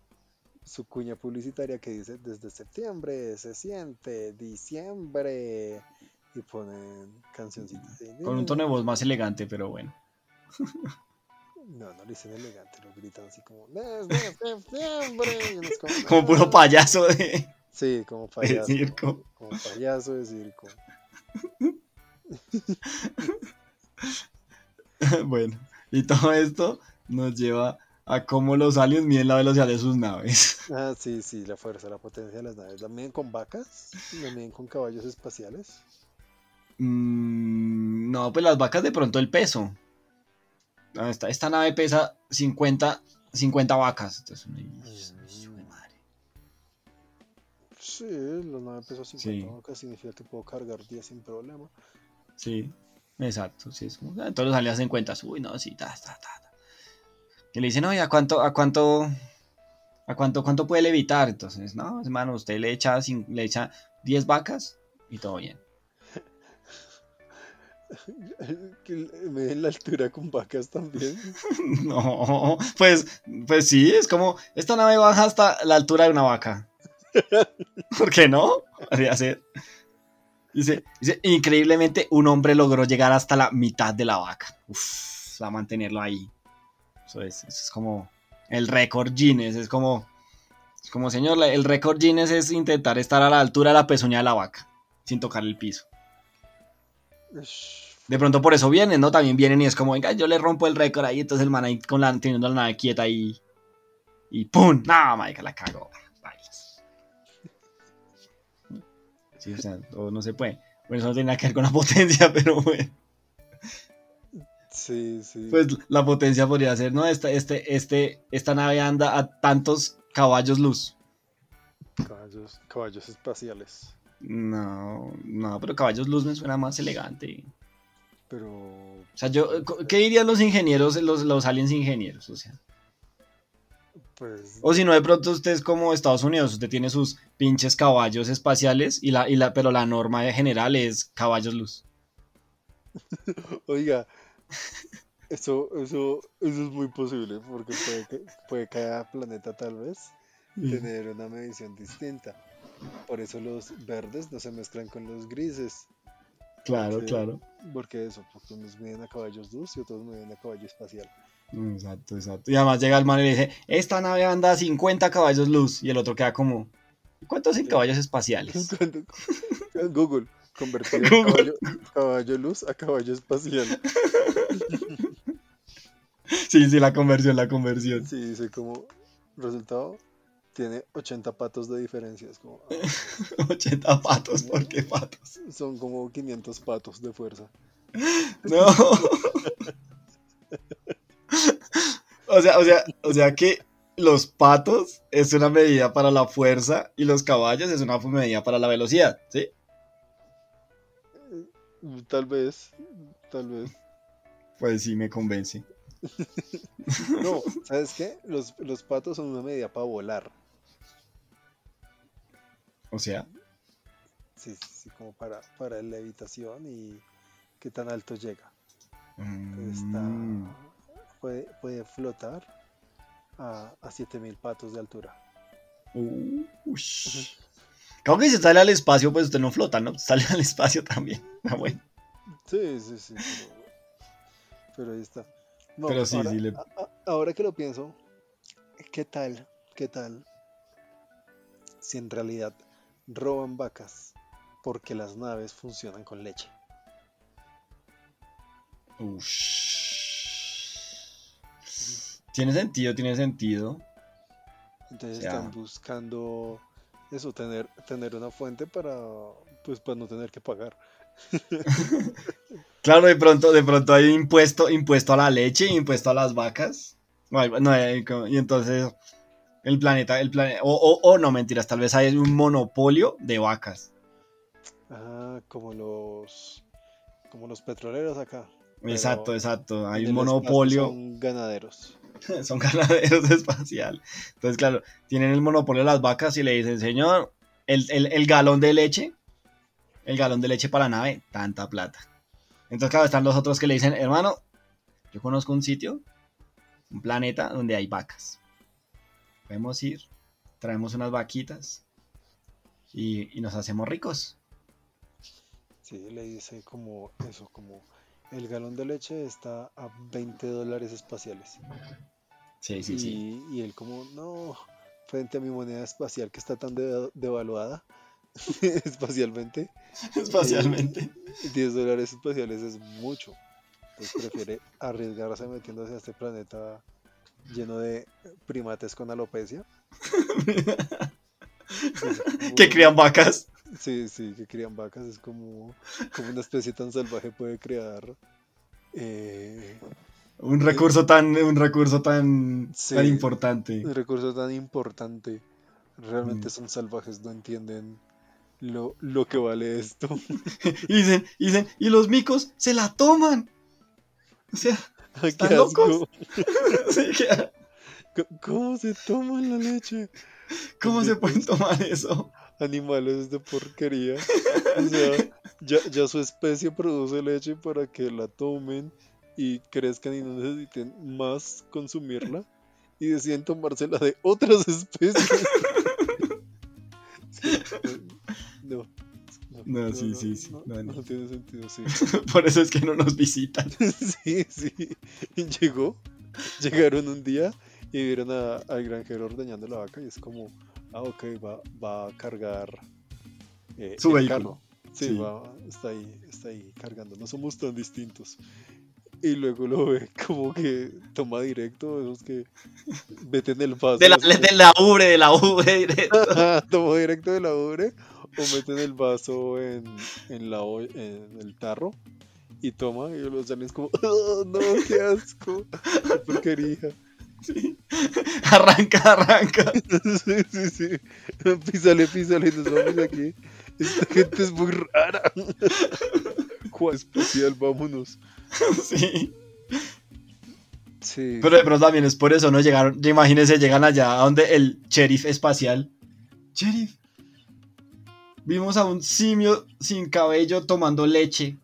[0.64, 5.80] su cuña publicitaria que dice desde septiembre se siente diciembre
[6.34, 9.94] y ponen cancioncitas de Con un tono de voz más elegante, pero bueno.
[11.68, 15.38] no, no le dicen elegante, lo gritan así como desde septiembre
[15.80, 19.22] como, Como puro payaso de, sí, como de payaso circo.
[19.34, 20.66] como payaso de circo
[25.24, 25.58] Bueno,
[25.90, 30.59] y todo esto nos lleva a cómo los aliens miden la velocidad de sus naves.
[30.72, 32.81] Ah, sí, sí, la fuerza, la potencia de las naves.
[32.81, 33.90] ¿La miden con vacas?
[34.22, 35.81] ¿La miden con caballos espaciales?
[36.79, 39.74] Mm, no, pues las vacas de pronto el peso.
[40.96, 44.18] Ah, Esta, esta nave pesa 50, 50 vacas.
[44.20, 45.94] Entonces, uno dice, "Hijo de madre".
[47.79, 49.42] Sí, la nave pesa 50 Sí.
[49.57, 51.68] vacas, significa que puedo cargar 10 sin problema.
[52.37, 52.72] Sí,
[53.26, 53.70] exacto.
[53.72, 55.22] Sí, es como, ah, todos los aliens hacen cuentas.
[55.24, 56.50] Uy, no, sí, ta, ta, ta, ta.
[57.52, 59.11] Y le dicen, oye, ¿a cuánto, a cuánto,
[60.06, 61.28] a cuánto, cuánto puede levitar?
[61.28, 63.70] Entonces, no, hermano, usted le echa, le echa
[64.04, 64.78] 10 vacas
[65.09, 65.59] y todo bien.
[69.30, 71.18] Me den la altura con vacas también.
[71.85, 76.68] No, pues, pues sí, es como, esta nave baja hasta la altura de una vaca.
[77.98, 78.62] ¿Por qué no?
[78.88, 79.42] Podría ser.
[80.52, 84.58] Dice, dice, increíblemente un hombre logró llegar hasta la mitad de la vaca.
[84.68, 86.28] Uf, a mantenerlo ahí.
[87.06, 88.08] Eso es, eso es como
[88.48, 90.06] el récord Guinness, es como,
[90.82, 94.18] es como señor, el récord Guinness es intentar estar a la altura de la pezuña
[94.18, 94.68] de la vaca,
[95.04, 95.84] sin tocar el piso.
[98.08, 99.10] De pronto por eso vienen, ¿no?
[99.12, 101.64] También vienen y es como, venga, yo le rompo el récord ahí, entonces el man
[101.64, 103.40] ahí con la, teniendo la nave quieta ahí.
[104.32, 104.82] Y ¡pum!
[104.84, 105.90] No, marica, la cago.
[109.40, 110.61] Sí, o sea, todo no se puede.
[110.88, 112.90] Bueno, eso no tiene nada que ver con la potencia, pero bueno.
[114.70, 115.48] Sí, sí.
[115.50, 117.05] Pues la potencia podría ser, ¿no?
[117.05, 120.96] Esta, este, este, esta nave anda a tantos caballos luz.
[122.07, 123.94] Caballos, caballos espaciales.
[124.20, 127.42] No, no, pero caballos luz me suena más elegante.
[128.29, 128.48] Pero.
[128.48, 132.31] O sea, yo, ¿qué dirían los ingenieros, los, los aliens ingenieros?
[132.31, 132.53] O sea.
[134.14, 134.59] Pues.
[134.62, 138.29] O si no, de pronto usted es como Estados Unidos, usted tiene sus pinches caballos
[138.29, 141.85] espaciales, y la, y la, pero la norma general es caballos luz.
[143.66, 144.07] Oiga.
[145.29, 147.40] Eso, eso, eso es muy posible.
[147.48, 149.98] Porque puede que, puede cada planeta tal vez
[150.55, 152.35] tener una medición distinta.
[153.07, 155.87] Por eso los verdes no se mezclan con los grises.
[156.64, 157.40] Claro, claro.
[157.72, 161.09] Porque eso, porque unos miden a caballos luz y otros miden a caballo espacial.
[161.52, 162.50] Exacto, exacto.
[162.50, 165.82] Y además llega el man y le dice, esta nave anda a 50 caballos luz,
[165.82, 166.68] y el otro queda como,
[167.26, 168.68] ¿cuántos en caballos espaciales?
[169.90, 170.26] Google,
[170.58, 171.32] convertir Google.
[171.32, 171.54] Caballo,
[171.94, 173.66] caballo luz a caballo espacial.
[176.48, 178.06] Sí, sí, la conversión, la conversión.
[178.06, 178.84] Sí, dice como
[179.36, 179.96] resultado,
[180.52, 182.28] tiene 80 patos de diferencia.
[182.30, 185.40] Es como, ah, 80 patos, ¿por qué patos?
[185.50, 187.48] son como 500 patos de fuerza.
[188.44, 188.66] No.
[192.30, 193.58] O sea, o sea, o sea que
[193.96, 198.58] los patos es una medida para la fuerza y los caballos es una medida para
[198.58, 199.48] la velocidad, ¿sí?
[202.08, 202.70] Tal vez,
[203.30, 203.70] tal vez.
[204.58, 205.64] Pues sí, me convence.
[207.22, 208.18] No, ¿sabes qué?
[208.24, 210.32] Los, los patos son una medida para volar.
[212.90, 213.26] O sea,
[214.40, 216.98] Sí, sí, sí, como para, para la levitación y
[217.58, 218.50] qué tan alto llega.
[219.18, 220.48] Está, mm,
[221.20, 222.42] puede, puede flotar
[223.38, 225.14] a, a 7000 patos de altura.
[226.64, 227.28] ush.
[228.02, 229.92] Creo que si sale al espacio, pues usted no flota, ¿no?
[229.98, 231.22] Sale al espacio también.
[231.50, 231.80] Ah, bueno.
[232.44, 233.14] Sí, sí, sí.
[233.14, 233.64] Pero,
[234.76, 235.24] pero ahí está.
[235.78, 237.94] No, Pero sí, ahora, sí, le- a- ahora que lo pienso,
[238.92, 239.48] ¿qué tal?
[239.74, 240.22] ¿Qué tal?
[241.80, 242.52] Si en realidad
[243.06, 244.12] roban vacas
[244.62, 246.48] porque las naves funcionan con leche.
[248.98, 250.09] Ush.
[252.32, 253.78] Tiene sentido, tiene sentido.
[254.90, 256.60] Entonces están buscando
[257.10, 258.96] eso, tener, tener una fuente para,
[259.64, 260.76] pues, para no tener que pagar.
[262.82, 266.96] Claro, de pronto, de pronto hay impuesto, impuesto a la leche, impuesto a las vacas.
[267.28, 268.90] No, hay- no, y entonces
[269.64, 273.38] el planeta, el planeta, o, o- o no mentiras, tal vez hay un monopolio de
[273.38, 273.92] vacas.
[274.88, 276.64] Ah, como los,
[277.30, 278.48] como los petroleros acá.
[278.82, 279.86] Exacto, exacto.
[279.86, 281.98] Hay un monopolio, Son ganaderos.
[282.44, 284.02] son ganaderos espacial.
[284.35, 287.33] Entonces, claro, tienen el monopolio de las vacas y le dicen, señor,
[287.66, 289.12] el, el- el galón de leche,
[290.04, 291.98] el galón de leche para la nave, tanta plata.
[292.70, 294.37] Entonces, claro, están los otros que le dicen, hermano,
[295.12, 296.00] yo conozco un sitio,
[296.90, 298.40] un planeta donde hay vacas.
[299.46, 300.00] Podemos ir,
[300.61, 301.85] traemos unas vaquitas
[302.92, 304.37] y, y nos hacemos ricos.
[305.83, 307.83] Sí, le dice como eso, como
[308.30, 311.58] el galón de leche está a 20 dólares espaciales.
[312.60, 313.44] Sí, sí, sí.
[313.50, 314.56] Y, él como, no,
[315.08, 317.84] frente a mi moneda espacial que está tan de- devaluada
[318.84, 319.68] espacialmente,
[320.14, 321.10] Espacialmente.
[321.54, 323.32] 10 dólares espaciales es mucho.
[323.98, 326.82] Entonces prefiere arriesgarse metiéndose a este planeta
[327.54, 328.06] lleno de
[328.46, 329.64] primates con alopecia.
[331.70, 333.46] Es que crían vacas.
[333.78, 335.04] Sí, sí, que crían vacas.
[335.06, 335.74] Es como,
[336.14, 338.02] como una especie tan salvaje puede crear.
[338.94, 339.78] eh,
[340.38, 342.94] Un recurso tan, un recurso tan, Sí.
[342.94, 343.85] tan importante.
[343.85, 345.40] un recurso tan importante.
[345.98, 346.50] Realmente Mm.
[346.50, 347.98] son salvajes, no entienden
[348.61, 350.09] lo, lo que vale esto.
[350.88, 353.48] Y dicen, y dicen, y los micos se la toman.
[354.52, 354.76] O sea,
[355.20, 356.02] ¡Qué ¿Están locos?
[356.02, 356.09] asco!
[356.90, 357.11] sí,
[358.40, 360.09] ¿Cómo se toman la leche?
[360.83, 362.33] ¿cómo se pueden tomar eso?
[362.60, 364.16] Animales de porquería.
[364.76, 368.92] O sea, ya, ya su especie produce leche para que la tomen
[369.36, 372.44] y crezcan y no necesiten más consumirla
[372.98, 375.28] y deciden tomársela de otras especies.
[377.30, 377.50] Sí,
[378.62, 378.86] no,
[379.50, 381.82] no, No, sí, sí, sí, No, tiene sentido, sí.
[382.32, 383.70] Por eso es que no nos visitan.
[383.70, 384.72] Sí, sí.
[385.34, 385.96] Y llegó,
[386.60, 387.52] llegaron un día
[387.92, 390.52] y vieron al granjero ordeñando la vaca y es como,
[390.92, 392.79] ah, ok, va, va a cargar
[393.79, 394.38] eh, Su el vehículo.
[394.38, 394.61] carro.
[394.92, 395.16] Sí, Sí.
[395.18, 397.16] va, está ahí, está ahí cargando.
[397.16, 398.37] No somos tan distintos.
[399.22, 402.44] Y luego lo ve como que toma directo, esos que
[403.31, 403.98] meten el vaso.
[403.98, 406.18] De la, de la ubre, de la ubre directo.
[406.70, 407.92] Tomó directo de la ubre
[408.38, 409.85] o meten el vaso en,
[410.29, 410.61] en, la,
[410.94, 411.90] en el tarro
[412.62, 415.64] y toma y los aliens como, "Oh, no, qué asco,
[416.05, 416.79] qué porquería.
[417.42, 417.79] Sí.
[418.44, 419.72] Arranca, arranca.
[420.24, 420.88] Sí, sí, sí.
[421.70, 423.35] Písale, písale, nos vamos aquí.
[423.79, 425.33] Esta gente es muy rara.
[426.70, 428.18] Juan especial, vámonos.
[428.83, 429.33] Sí.
[431.00, 431.38] Sí.
[431.40, 432.61] Pero de pronto también es por eso, ¿no?
[432.61, 435.90] Llegaron, imagínense, llegan allá a donde el sheriff espacial.
[436.55, 436.96] Sheriff.
[438.44, 441.57] Vimos a un simio sin cabello tomando leche.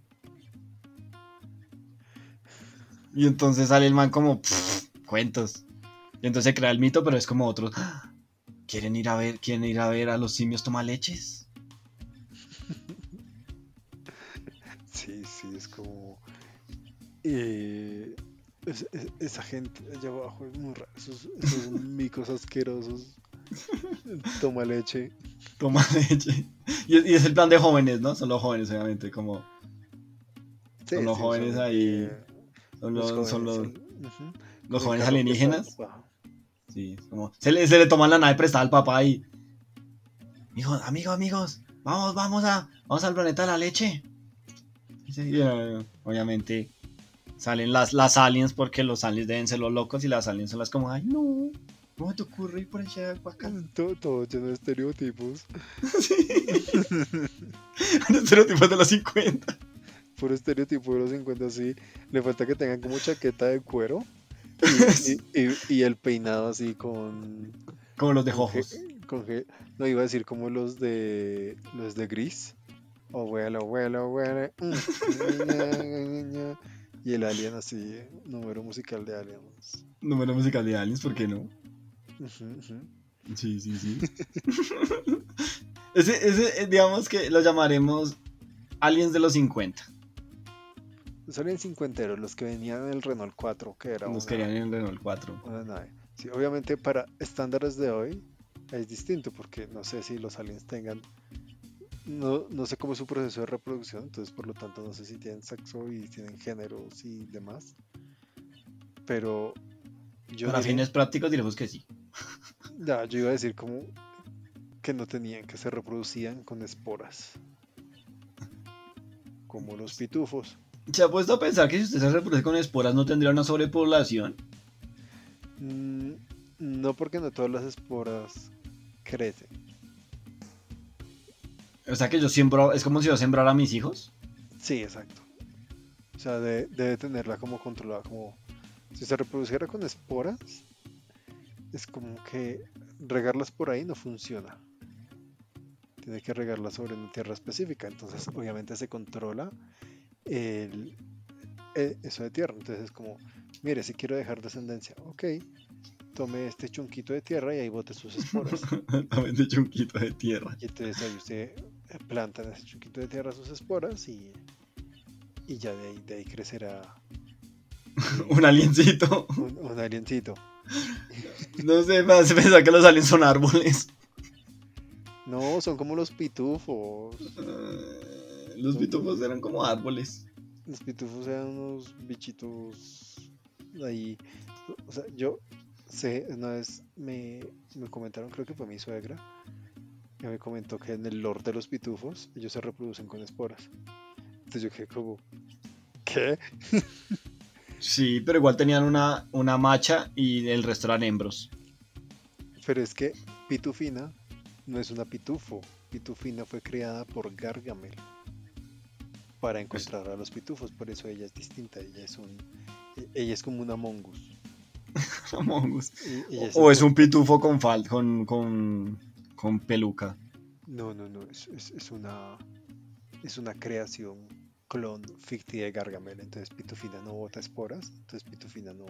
[3.15, 5.65] Y entonces sale el man como, "Pff, cuentos.
[6.22, 7.72] Y entonces se crea el mito, pero es como otros.
[7.76, 8.12] "Ah,
[8.66, 11.48] ¿Quieren ir a ver, quieren ir a ver a los simios tomar leches?
[14.92, 16.18] Sí, sí, es como.
[17.22, 18.14] eh,
[18.66, 20.90] es- es- esa gente allá abajo es muy rara.
[20.96, 23.16] Esos, esos micos asquerosos.
[24.40, 25.12] Toma leche.
[25.59, 26.46] Toma leche.
[26.88, 28.14] Y es, y es el plan de jóvenes, ¿no?
[28.14, 29.44] Son los jóvenes, obviamente, como.
[30.88, 32.11] Sí, Son los sí, jóvenes son, ahí,
[32.81, 33.81] Son los los, son los, jóvenes,
[34.68, 35.76] los alienígenas.
[36.77, 39.23] Sí, como se le, se le toman la nave prestada al papá y.
[40.55, 42.69] Hijo, amigos, amigos, vamos, vamos a.
[42.87, 44.03] Vamos al planeta de la leche.
[45.07, 46.71] Y eh, obviamente
[47.39, 50.59] salen las, las aliens porque los aliens deben ser los locos y las aliens son
[50.59, 51.51] las como, ay no,
[51.97, 53.51] ¿cómo te ocurre ir por allá acá?
[53.75, 55.47] Todo, todo lleno de estereotipos.
[58.11, 59.59] Estereotipos de los 50.
[60.17, 61.75] Puro estereotipo de los 50, sí.
[62.11, 64.05] Le falta que tengan como chaqueta de cuero.
[64.62, 64.66] Y,
[65.40, 67.53] y- y- y el peinado así con.
[67.97, 68.71] Como los de con Jojos.
[68.71, 69.47] ge- con ge-
[69.79, 71.57] no iba a decir como los de.
[71.77, 72.55] Los de gris.
[73.12, 74.53] Abuelo, abuelo, abuelo.
[74.61, 76.53] mm,
[77.05, 78.01] Y el alien así.
[78.25, 79.85] Número musical de aliens.
[80.01, 81.49] Número musical de aliens, ¿por qué no?
[83.35, 83.99] Sí, sí, sí.
[85.95, 88.16] ese, ese, eh, digamos que lo llamaremos
[88.81, 89.83] aliens de los 50.
[91.27, 94.51] Los aliens cincuenteros, los que venían en el Renault 4, que era Nos una- querían
[94.51, 95.41] en el Renault 4.
[95.45, 95.93] Una nave.
[96.15, 98.23] Sí, obviamente para estándares de hoy
[98.73, 101.03] es distinto porque no sé si los aliens tengan,
[102.07, 105.05] no, no sé cómo es su proceso de reproducción, entonces por lo tanto no sé
[105.05, 107.75] si tienen sexo y tienen géneros y demás.
[109.05, 109.53] Pero
[110.29, 111.85] yo, Para diré- fines prácticos diremos que sí.
[112.79, 113.83] ya, yo iba a decir como
[114.81, 117.33] que no tenían, que se reproducían con esporas.
[119.49, 120.59] Como los pitufos.
[120.92, 123.44] ¿Se ha puesto a pensar que si usted se reproduce con esporas no tendría una
[123.44, 124.35] sobrepoblación?
[125.59, 126.12] Mm,
[126.59, 128.51] no porque no todas las esporas
[129.03, 129.49] crecen.
[131.88, 134.12] O sea que yo siembro, es como si yo sembrara a mis hijos.
[134.61, 135.22] Sí, exacto.
[136.14, 138.37] O sea, de- debe tenerla como controlada, como
[138.94, 140.38] si se reproduciera con esporas,
[141.72, 142.64] es como que
[143.01, 144.57] regarlas por ahí no funciona.
[146.03, 149.51] Tiene que regarlas sobre una tierra específica, entonces obviamente se controla
[150.27, 150.97] el,
[151.75, 152.55] e- eso de tierra.
[152.59, 153.17] Entonces es como,
[153.62, 155.25] mire, si quiero dejar descendencia, ok,
[156.15, 158.61] tome este chunquito de tierra y ahí bote sus esporas.
[159.11, 160.57] También de chunquito de tierra.
[160.61, 161.51] Y entonces ahí usted
[162.09, 164.33] planta en ese chunquito de tierra sus esporas y,
[165.47, 166.83] y ya de ahí, de ahí crecerá
[168.29, 169.27] Un aliencito.
[169.37, 170.35] un, un aliencito.
[171.65, 173.89] No sé, me hace pensar que los aliens son árboles.
[175.27, 177.17] No, son como los pitufos.
[177.39, 178.16] Eh,
[178.57, 180.26] Los pitufos eran como árboles.
[180.66, 183.30] Los pitufos eran unos bichitos
[183.84, 184.16] ahí.
[184.86, 185.38] O sea, yo
[185.86, 187.40] sé, una vez me,
[187.74, 189.16] me comentaron, creo que fue mi suegra,
[190.18, 193.68] que me comentó que en el lore de los pitufos ellos se reproducen con esporas.
[194.38, 195.18] Entonces yo quedé como,
[196.04, 196.38] ¿qué?
[197.78, 201.50] Sí, pero igual tenían una, una macha y el resto eran hembros.
[202.66, 203.12] Pero es que
[203.48, 204.11] Pitufina
[204.66, 205.61] no es una pitufo.
[205.90, 207.94] Pitufina fue creada por Gargamel
[209.41, 211.80] para encontrar a los pitufos, por eso ella es distinta.
[211.80, 212.37] Ella es un,
[213.14, 214.39] ella es como una mongus.
[215.32, 215.93] Among Us.
[216.30, 218.99] Ella O es un pitufo con fal con, con,
[219.34, 220.16] con peluca.
[220.66, 222.39] No, no, no, es, es- es una
[223.22, 224.26] es una creación
[224.68, 226.20] clon ficticia de Gargamel.
[226.20, 228.87] Entonces Pitufina no bota esporas, entonces Pitufina no,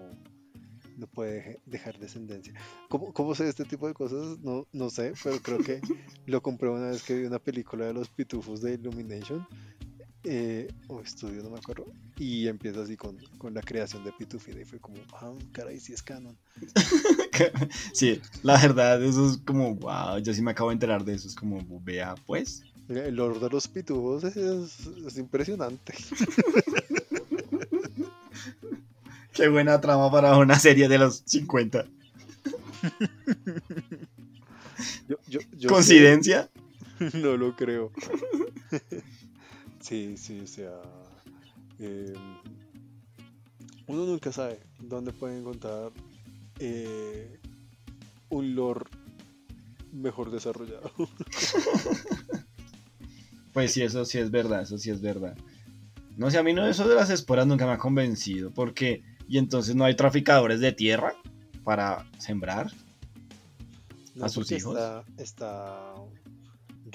[0.97, 2.55] no puede dejar descendencia.
[2.89, 4.39] ¿Cómo, ¿Cómo sé este tipo de cosas?
[4.41, 5.81] No, no sé, pero creo que
[6.27, 9.47] lo compré una vez que vi una película de los pitufos de Illumination.
[10.29, 11.87] Eh, o estudio, no me acuerdo.
[12.17, 15.93] Y empieza así con, con la creación de Pitufina y fue como, ah, caray, sí
[15.93, 16.37] es canon.
[17.93, 21.29] sí, la verdad, eso es como, wow, yo sí me acabo de enterar de eso.
[21.29, 22.65] Es como, vea, pues.
[22.89, 25.95] El Lord de los Pitufos es, es impresionante.
[29.33, 31.87] Qué buena trama para una serie de los 50.
[35.69, 36.51] ¿Coincidencia?
[37.15, 37.93] No lo creo.
[39.87, 40.83] Sí, sí, o sea.
[41.79, 42.15] Em,
[43.87, 45.93] uno nunca sabe dónde puede encontrar
[46.59, 47.39] eh,
[48.31, 48.87] un lore
[49.93, 50.91] mejor desarrollado.
[53.53, 55.37] pues sí, eso sí es verdad, eso sí es verdad.
[56.17, 59.39] No sé, a mí no eso de las esporas nunca me ha convencido, porque y
[59.39, 61.15] entonces no hay traficadores de tierra
[61.63, 62.73] para sembrar
[64.21, 64.79] a sus hijos.
[65.19, 65.95] Está,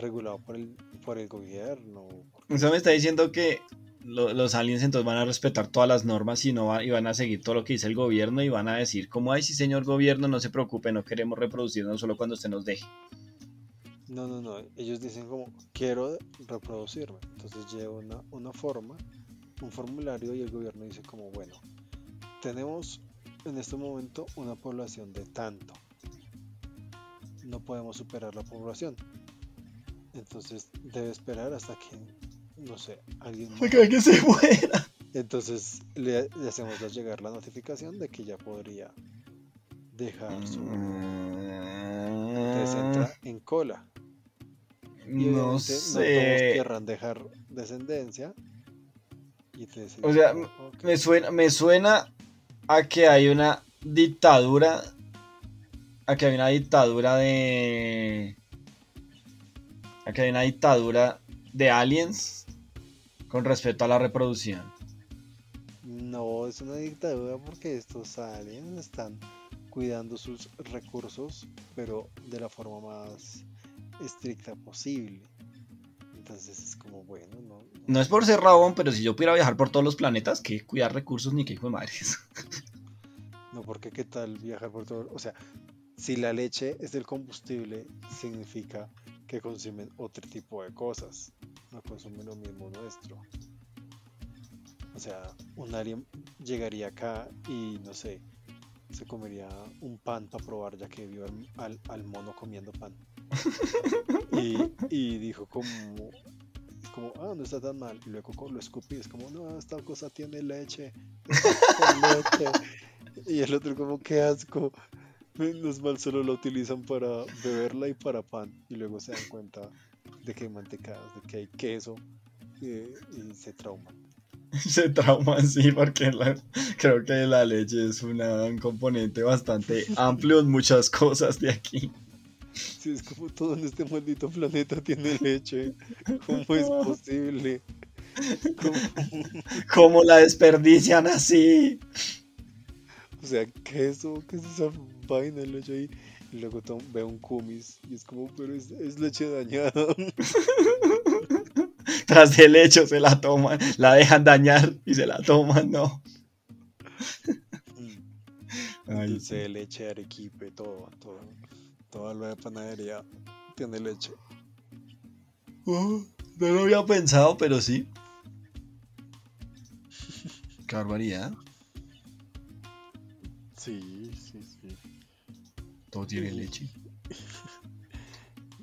[0.02, 0.76] regulado por el,
[1.06, 2.10] por el gobierno.
[2.50, 3.62] Eso me está diciendo que
[4.04, 7.42] los aliens entonces van a respetar todas las normas y, no y van a seguir
[7.42, 10.28] todo lo que dice el gobierno y van a decir como, ay, sí señor gobierno,
[10.28, 12.86] no se preocupe, no queremos reproducirnos solo cuando usted nos deje.
[14.08, 17.18] No, no, no, ellos dicen como, quiero reproducirme.
[17.38, 18.98] Entonces lleva una, una forma,
[19.62, 21.54] un formulario y el gobierno dice como, bueno,
[22.42, 23.00] tenemos
[23.46, 25.74] en este momento una población de tanto.
[27.46, 28.96] No podemos superar la población.
[30.14, 31.98] Entonces debe esperar hasta que,
[32.58, 33.54] no sé, alguien...
[33.60, 34.88] que se muera.
[35.14, 38.92] Entonces le, hacemos llegar la notificación de que ya podría
[39.94, 40.60] dejar su...
[42.34, 43.86] Entonces entra en cola.
[45.08, 45.74] Y no sé.
[45.74, 48.34] no todos querrán dejar descendencia.
[49.58, 49.68] Y
[50.02, 50.34] o sea,
[50.84, 52.12] me suena, me suena
[52.68, 54.82] a que hay una dictadura,
[56.08, 58.38] a que hay una dictadura de,
[60.12, 61.22] a que hay una dictadura
[61.54, 62.46] de aliens
[63.28, 64.62] con respecto a la reproducción.
[65.84, 69.18] No, es una dictadura porque estos aliens están
[69.70, 73.44] cuidando sus recursos, pero de la forma más
[74.04, 75.22] estricta posible.
[76.18, 77.64] Entonces es como, bueno, no.
[77.88, 80.66] No, es por ser rabón, pero si yo pudiera viajar por todos los planetas, que
[80.66, 82.20] cuidar recursos ni que hijo de madres.
[83.54, 85.10] No, porque qué tal viajar por todo.
[85.14, 85.34] O sea,
[85.98, 87.86] si la leche es del combustible,
[88.18, 88.90] significa
[89.32, 91.32] que consumen otro tipo de cosas.
[91.72, 93.16] No consumen lo mismo nuestro.
[94.94, 95.24] O sea,
[95.56, 96.06] un alien
[96.44, 98.20] llegaría acá y no sé,
[98.92, 99.48] se comería
[99.80, 101.26] un pan para probar, ya que vio
[101.56, 102.94] al, mono comiendo pan.
[104.34, 106.10] y, y, dijo como,
[106.94, 107.98] como, ah, no está tan mal.
[108.06, 110.92] Y luego lo escupí, es como, no, esta cosa tiene leche.
[113.28, 114.72] Y el otro como, qué asco.
[115.54, 118.54] Menos mal solo lo utilizan para beberla y para pan.
[118.70, 119.62] Y luego se dan cuenta
[120.24, 121.96] de que hay mantecadas, de que hay queso.
[122.62, 123.96] Eh, y se trauman.
[124.70, 126.12] se trauman, sí, porque
[126.78, 131.92] creo que la leche es un componente bastante amplio en muchas cosas de aquí.
[132.54, 135.74] Sí, es como todo en este maldito planeta tiene leche.
[136.28, 137.62] ¿Cómo es posible?
[139.74, 141.80] ¿Cómo, la desperdician así?
[143.24, 144.70] O sea, queso, ¿qué es esa
[145.20, 145.90] de leche ahí?
[146.32, 146.62] Y luego
[146.94, 149.74] veo un kumis y es como, pero es, es leche dañada.
[152.06, 156.02] Tras el hecho se la toman, la dejan dañar y se la toman, no.
[158.86, 161.20] Dulce de leche, arequipe, todo, todo.
[161.90, 163.04] Toda la panadería
[163.56, 164.12] tiene leche.
[165.66, 166.04] Oh,
[166.38, 167.88] no lo había pensado, pero sí.
[170.68, 171.34] Qué barbaridad.
[173.58, 174.01] Sí.
[175.92, 176.68] Todo tiene leche.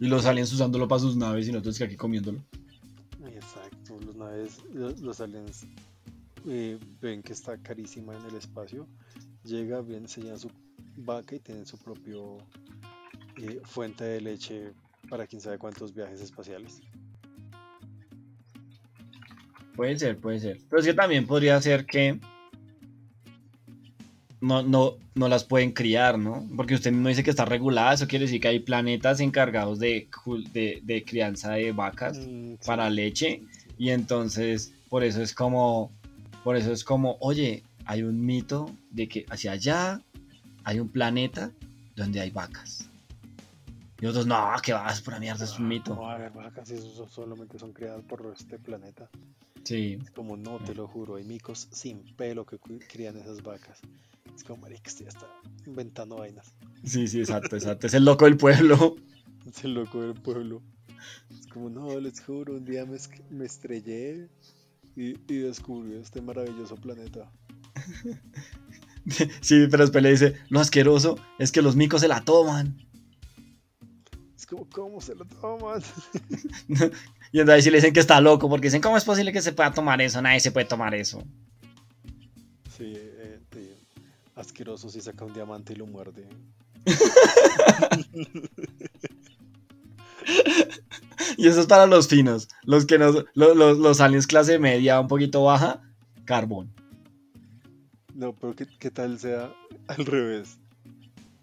[0.01, 2.43] Y los aliens usándolo para sus naves y nosotros que aquí comiéndolo
[5.01, 5.67] los aliens
[6.47, 8.87] eh, ven que está carísima en el espacio,
[9.45, 10.51] llega, bien, se llena su
[10.97, 12.39] vaca y tienen su propio
[13.37, 14.73] eh, fuente de leche
[15.09, 16.81] para quién sabe cuántos viajes espaciales.
[19.75, 20.61] Puede ser, puede ser.
[20.69, 22.19] Pero es que también podría ser que
[24.41, 26.47] no, no, no las pueden criar, ¿no?
[26.57, 30.09] Porque usted mismo dice que está regulada, eso quiere decir que hay planetas encargados de,
[30.53, 33.43] de, crianza de vacas mm, para leche
[33.79, 35.91] y entonces, por eso es como,
[36.45, 40.03] por eso es como, oye, hay un mito de que hacia allá
[40.65, 41.51] hay un planeta
[41.97, 42.89] donde hay vacas.
[44.01, 45.95] Y otros, no, que vas, pura mierda, es un mito.
[45.95, 49.09] No, a ver, vacas, esos solamente son creadas por este planeta.
[49.65, 49.99] Sí.
[50.03, 53.81] Es como, no, te lo juro, hay micos sin pelo que crían esas vacas.
[54.37, 55.27] Es como, marica, ya está
[55.67, 56.55] inventando vainas.
[56.85, 57.87] Sí, sí, exacto, exacto.
[57.87, 58.97] Es el loco del pueblo.
[59.47, 60.63] Es el loco del pueblo.
[61.31, 64.29] Es como, no, les juro, un día me, es- me estrellé
[64.95, 67.31] y, y descubrí este maravilloso planeta.
[69.41, 72.77] Sí, pero después le dice, lo asqueroso es que los micos se la toman.
[74.37, 75.83] Es como, ¿cómo se lo toman?
[77.33, 79.53] Y entonces sí le dicen que está loco, porque dicen, ¿cómo es posible que se
[79.53, 80.21] pueda tomar eso?
[80.21, 81.23] Nadie se puede tomar eso.
[82.77, 82.95] Sí.
[84.39, 86.27] Asqueroso si saca un diamante y lo muerde.
[91.37, 92.49] Y eso es para los finos.
[92.65, 95.81] Los que nos, lo- los, los aliens clase media, un poquito baja,
[96.25, 96.71] carbón.
[98.15, 99.53] No, pero ¿qué, qué tal sea
[99.87, 100.59] al revés?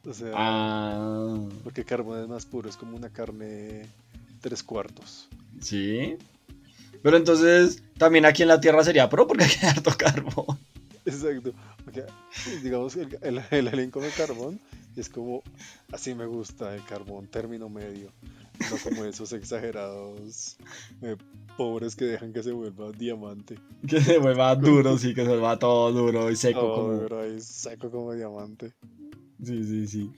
[0.06, 3.88] O sea, Ah, porque carbón es más puro, es como una carne
[4.42, 5.30] tres cuartos.
[5.60, 6.18] sí.
[7.02, 10.58] Pero entonces, también aquí en la Tierra sería pro porque hay harto carbón.
[11.06, 11.54] Exacto.
[11.86, 12.04] Porque,
[12.64, 14.60] digamos que el, el, el alien come carbón
[14.96, 15.44] es como,
[15.92, 18.12] así me gusta el carbón, término medio.
[18.72, 20.56] No como esos exagerados
[21.02, 21.18] eh,
[21.58, 23.60] pobres que dejan que se vuelva diamante.
[23.88, 26.62] Que se vuelva duro, sí, que se vuelva todo duro y seco.
[26.62, 26.94] Todo como...
[26.94, 28.74] duro ahí, seco como diamante.
[29.44, 30.12] Sí, sí, sí.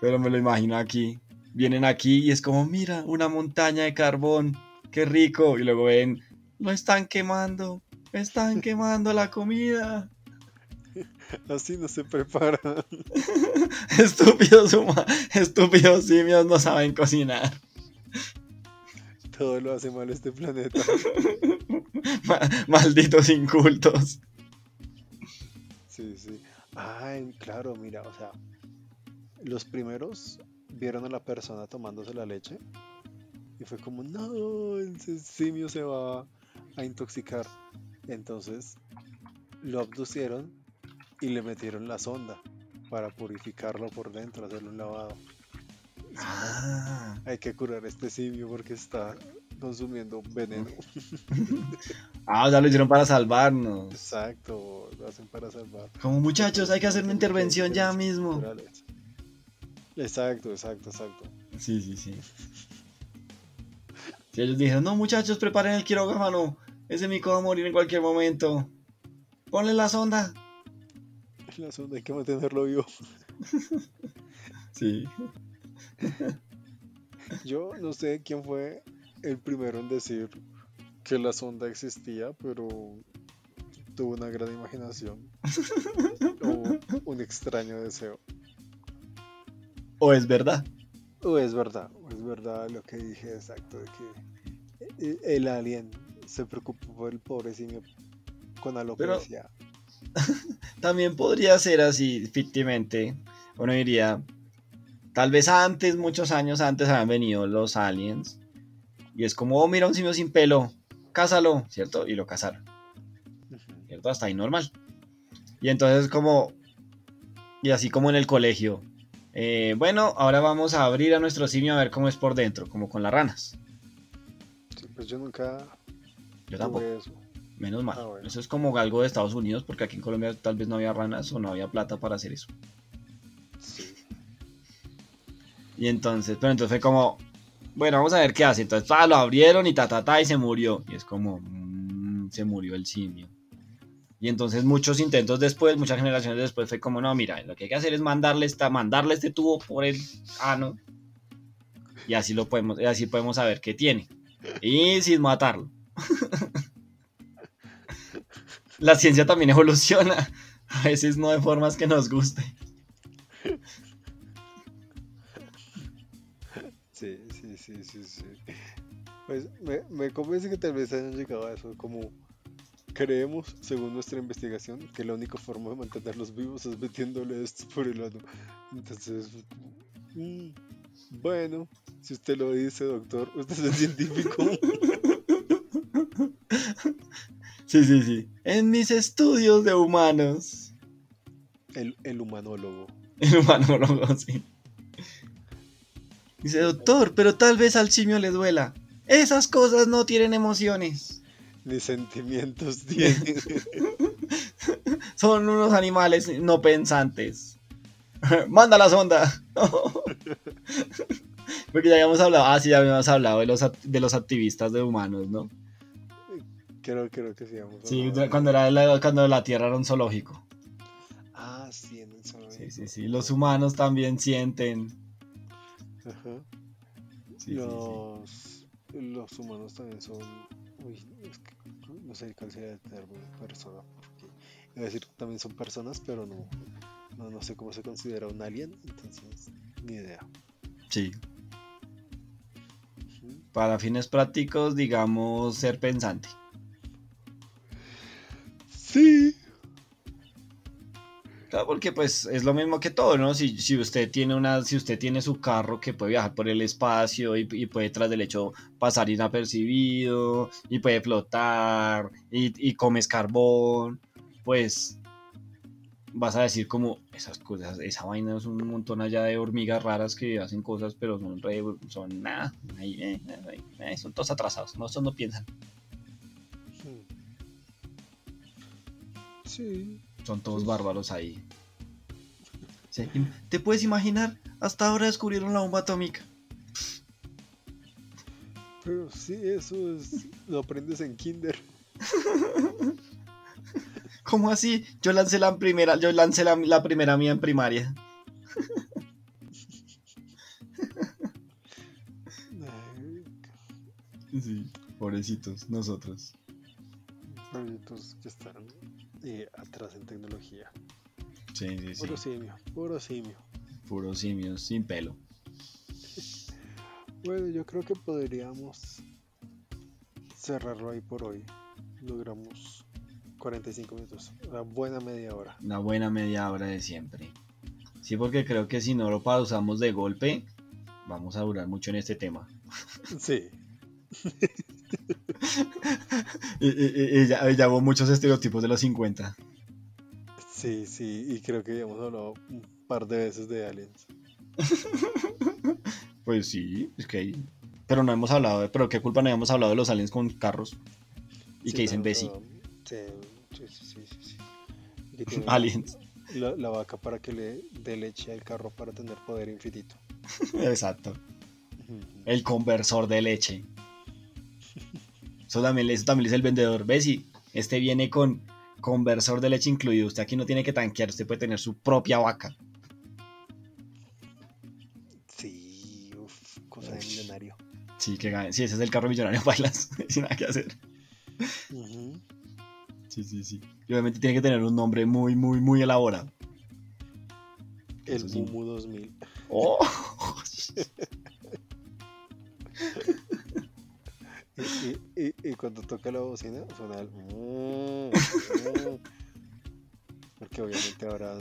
[0.00, 1.18] Pero me lo imagino aquí.
[1.52, 4.56] Vienen aquí y es como, mira, una montaña de carbón.
[4.92, 5.58] Qué rico.
[5.58, 6.22] Y luego ven,
[6.60, 7.82] lo están quemando.
[8.12, 10.08] Están quemando la comida.
[11.48, 12.58] Así no se prepara.
[13.98, 17.52] Estúpidos huma- estúpidos simios no saben cocinar.
[19.36, 20.80] Todo lo hace mal este planeta.
[22.24, 24.20] Ma- Malditos incultos.
[25.88, 26.40] Sí, sí.
[26.74, 28.30] Ay, claro, mira, o sea,
[29.42, 30.38] los primeros
[30.68, 32.58] vieron a la persona tomándose la leche
[33.58, 36.26] y fue como, no, ese simio se va
[36.76, 37.46] a intoxicar.
[38.08, 38.76] Entonces
[39.62, 40.52] lo abducieron
[41.20, 42.40] y le metieron la sonda
[42.88, 45.14] para purificarlo por dentro, hacerle un lavado.
[46.18, 49.14] Ah, Hay que curar este simio porque está
[49.60, 50.66] consumiendo veneno.
[52.32, 53.90] Ah, ya lo hicieron para salvarnos.
[53.90, 55.90] Exacto, lo hacen para salvar.
[56.00, 58.34] Como muchachos, hay que hacer una intervención ya mismo.
[58.34, 58.84] Naturales.
[59.96, 61.24] Exacto, exacto, exacto.
[61.58, 62.14] Sí, sí, sí.
[64.32, 66.56] Sí, ellos dijeron, no muchachos, preparen el quirófano.
[66.88, 68.68] Ese mico va a morir en cualquier momento.
[69.50, 70.32] Ponle la sonda.
[71.60, 72.86] La sonda hay que mantenerlo vivo.
[74.72, 75.04] Sí.
[77.44, 78.82] Yo no sé quién fue
[79.22, 80.30] el primero en decir
[81.04, 82.68] que la sonda existía, pero
[83.96, 85.28] tuvo una gran imaginación
[86.42, 88.20] o un extraño deseo.
[89.98, 90.64] O es verdad.
[91.22, 93.84] O es verdad, o es verdad lo que dije exacto, de
[94.98, 95.90] que e- el alien
[96.26, 97.82] se preocupó por el pobre simio
[98.62, 99.50] con alopecia.
[100.80, 103.16] También podría ser así, fictivamente.
[103.58, 104.22] Uno diría,
[105.12, 108.38] tal vez antes, muchos años antes, habían venido los aliens.
[109.14, 110.72] Y es como, oh, mira un simio sin pelo,
[111.12, 112.06] cásalo, ¿cierto?
[112.06, 112.64] Y lo cazaron.
[113.88, 114.08] ¿cierto?
[114.08, 114.70] Hasta ahí normal.
[115.60, 116.52] Y entonces como,
[117.62, 118.82] y así como en el colegio,
[119.32, 122.68] eh, bueno, ahora vamos a abrir a nuestro simio a ver cómo es por dentro,
[122.68, 123.58] como con las ranas.
[124.76, 125.58] Sí, pues yo nunca
[126.48, 127.12] Yo tampoco, eso.
[127.60, 127.96] Menos mal.
[127.98, 128.26] Ah, bueno.
[128.26, 130.92] Eso es como algo de Estados Unidos, porque aquí en Colombia tal vez no había
[130.92, 132.48] ranas o no había plata para hacer eso.
[133.60, 133.94] Sí.
[135.76, 137.18] Y entonces, pero entonces fue como,
[137.74, 138.62] bueno, vamos a ver qué hace.
[138.62, 140.82] Entonces, ah, lo abrieron y ta, ta, ta, y se murió.
[140.90, 143.28] Y es como, mm, se murió el simio.
[144.20, 147.70] Y entonces muchos intentos después, muchas generaciones después fue como, no, mira, lo que hay
[147.70, 149.98] que hacer es mandarle, esta, mandarle este tubo por el
[150.40, 150.76] ano.
[152.06, 154.08] Y así lo podemos, y así podemos saber qué tiene.
[154.60, 155.70] Y sin matarlo.
[158.80, 160.30] La ciencia también evoluciona.
[160.68, 162.42] A veces no de formas que nos guste.
[166.92, 168.24] Sí, sí, sí, sí, sí.
[169.26, 172.12] Pues me, me convence que tal vez hayan llegado a eso, como
[172.92, 177.88] creemos, según nuestra investigación, que la única forma de mantenerlos vivos es metiéndole esto por
[177.88, 178.18] el ano.
[178.72, 179.30] Entonces,
[180.14, 180.50] mm,
[181.10, 181.68] bueno,
[182.00, 184.44] si usted lo dice, doctor, usted es el científico.
[187.70, 188.28] Sí, sí, sí.
[188.42, 190.72] En mis estudios de humanos.
[191.72, 192.88] El, el humanólogo.
[193.20, 194.42] El humanólogo, sí.
[196.42, 198.74] Dice, doctor, pero tal vez al simio le duela.
[199.06, 201.22] Esas cosas no tienen emociones.
[201.64, 203.36] Ni sentimientos tiene.
[205.14, 207.56] Son unos animales no pensantes.
[208.48, 209.44] Manda la sonda.
[211.70, 214.82] Porque ya habíamos hablado, ah, sí, ya habíamos hablado de los, de los activistas de
[214.82, 215.48] humanos, ¿no?
[216.82, 217.56] Creo, creo que sí.
[217.58, 217.82] vamos
[218.30, 220.46] cuando, era la, cuando la Tierra era un zoológico.
[221.34, 222.64] Ah, sí, en el zoológico.
[222.64, 223.08] Sí, sí, sí.
[223.08, 224.88] Los humanos también sienten.
[226.06, 226.42] Ajá.
[227.36, 227.54] Sí, sí, sí.
[227.54, 230.18] los, los humanos también son.
[230.84, 231.52] Uy, es que
[232.02, 233.82] no sé cuál sería el término persona.
[233.94, 234.34] Porque
[234.76, 236.46] iba a decir también son personas, pero no,
[237.18, 238.78] no, no sé cómo se considera un alien.
[238.84, 239.50] Entonces,
[239.82, 240.26] ni idea.
[240.88, 241.12] Sí.
[243.52, 246.28] Para fines prácticos, digamos, ser pensante.
[248.92, 249.34] Sí.
[251.48, 253.34] Claro, porque pues es lo mismo que todo, ¿no?
[253.34, 256.62] Si, si usted tiene una, si usted tiene su carro que puede viajar por el
[256.62, 264.00] espacio y, puede tras del hecho pasar inapercibido y puede flotar y, y comes carbón,
[264.44, 265.00] pues
[266.12, 270.14] vas a decir como esas cosas, esa vaina es un montón allá de hormigas raras
[270.14, 274.86] que hacen cosas, pero son re, son nada, eh, eh, eh, son todos atrasados, no,
[274.86, 275.44] estos no piensan,
[279.50, 280.00] Sí.
[280.24, 281.42] son todos bárbaros ahí.
[282.90, 283.08] Sí,
[283.48, 284.36] ¿Te puedes imaginar?
[284.60, 286.20] Hasta ahora descubrieron la bomba atómica.
[288.84, 290.26] Pero sí, eso es.
[290.48, 291.56] Lo aprendes en Kinder.
[294.24, 294.84] ¿Cómo así?
[295.02, 297.94] Yo lancé la primera, yo lancé la, la primera mía en primaria.
[304.40, 304.64] Sí,
[304.98, 306.34] pobrecitos, nosotros.
[307.50, 308.66] Proyectos que están
[309.22, 310.70] eh, atrás en tecnología.
[311.52, 312.00] Sí, sí, sí.
[312.00, 313.36] Puro simio, puro simio.
[313.88, 315.16] Puros simios sin pelo.
[317.22, 319.02] Bueno, yo creo que podríamos
[320.34, 321.44] cerrarlo ahí por hoy.
[322.00, 322.86] Logramos
[323.38, 325.54] 45 minutos, una buena media hora.
[325.60, 327.30] Una buena media hora de siempre.
[328.00, 330.46] Sí, porque creo que si no lo pausamos de golpe,
[331.08, 332.48] vamos a durar mucho en este tema.
[333.18, 333.50] Sí,
[336.60, 339.34] Y, y- y- y ya, ya hubo muchos estereotipos de los 50.
[340.52, 344.06] sí, sí, y creo que ya hemos hablado un par de veces de aliens.
[346.24, 347.44] Pues sí, es que hay-
[347.86, 348.68] Pero no hemos hablado de...
[348.68, 350.76] Pero qué culpa no habíamos hablado de los aliens con carros.
[351.64, 352.30] Y Sí, que dicen Bessie.
[352.84, 352.96] Sí,
[353.56, 353.66] sí,
[354.20, 354.36] sí,
[355.24, 355.98] que Aliens.
[356.34, 359.96] La, la vaca para que le dé leche al carro para tener poder infinito.
[360.54, 361.14] Exacto.
[362.26, 363.64] El conversor de leche.
[365.50, 366.86] Eso también, eso también dice el vendedor.
[366.86, 368.40] Bessie, este viene con
[368.80, 370.06] conversor de leche incluido.
[370.06, 372.56] Usted aquí no tiene que tanquear, usted puede tener su propia vaca.
[375.26, 377.56] Sí, uf, cosa de millonario.
[377.98, 378.52] Sí, que gane.
[378.52, 379.90] Sí, ese es el carro millonario, bailas.
[380.08, 380.78] Sin nada que hacer.
[383.08, 383.60] Sí, sí, sí.
[383.88, 386.30] Y obviamente tiene que tener un nombre muy, muy, muy elaborado.
[388.06, 388.40] El Eso sí.
[388.40, 389.12] Mumu 2000.
[389.48, 389.84] ¡Oh!
[394.60, 397.08] Y, y- y- y cuando toca la bocina suena el...
[397.08, 398.98] mm, mm.
[400.38, 401.38] Porque obviamente habrá,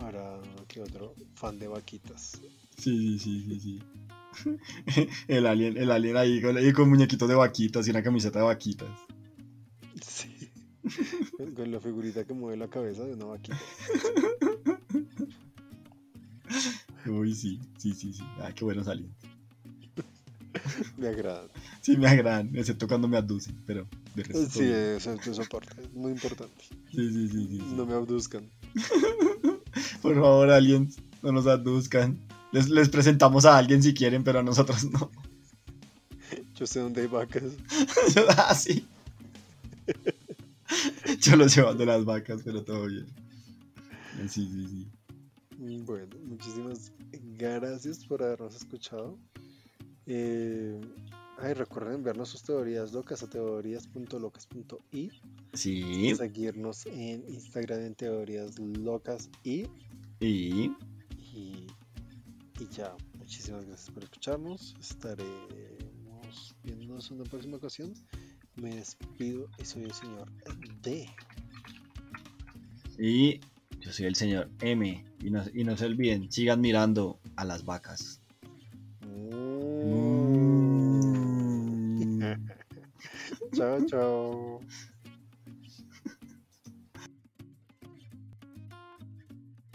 [0.00, 2.40] habrá que otro fan de vaquitas.
[2.76, 3.82] Sí, sí, sí, sí, sí.
[5.28, 8.88] El alien, el alien ahí con, con muñequitos de vaquitas y una camiseta de vaquitas.
[10.00, 10.50] Sí.
[11.36, 13.58] Con- Con la figurita que mueve la cabeza de una vaquita.
[17.06, 18.22] Uy, sí, sí, sí, sí.
[18.40, 19.12] Ah, qué buenos aliens.
[20.96, 21.48] Me agrada.
[21.82, 24.60] Sí, me agradan, excepto cuando me abducen, pero de resto.
[24.60, 25.80] Sí, eso, eso parte.
[25.82, 26.62] Es muy importante.
[26.90, 27.74] sí, sí, sí, sí, sí.
[27.74, 28.50] No me abduzcan.
[30.02, 32.18] Por favor, aliens, no nos abduzcan.
[32.52, 35.10] Les, les presentamos a alguien si quieren, pero a nosotros no.
[36.54, 37.52] Yo sé dónde hay vacas.
[38.36, 38.86] ah, sí.
[41.20, 43.06] Yo los llevo de las vacas, pero todo bien.
[44.28, 45.80] Sí, sí, sí.
[45.84, 46.92] Bueno, muchísimas
[47.38, 49.18] gracias por habernos escuchado.
[50.06, 50.80] Eh,
[51.40, 55.10] ay, recuerden enviarnos sus teorías locas a teorías.locas.i.
[55.54, 56.14] Sí.
[56.14, 59.66] Seguirnos en Instagram en teorías locas y,
[60.20, 60.72] Y
[61.32, 61.66] y,
[62.58, 62.94] y ya.
[63.18, 64.74] Muchísimas gracias por escucharnos.
[64.80, 67.94] Estaremos viéndonos en una próxima ocasión.
[68.56, 70.28] Me despido y soy el señor
[70.82, 71.08] D.
[72.98, 73.40] Y
[73.80, 75.04] yo soy el señor M.
[75.20, 78.20] Y no, y no se olviden, sigan mirando a las vacas.
[79.06, 79.49] Mm.
[83.52, 84.60] 走走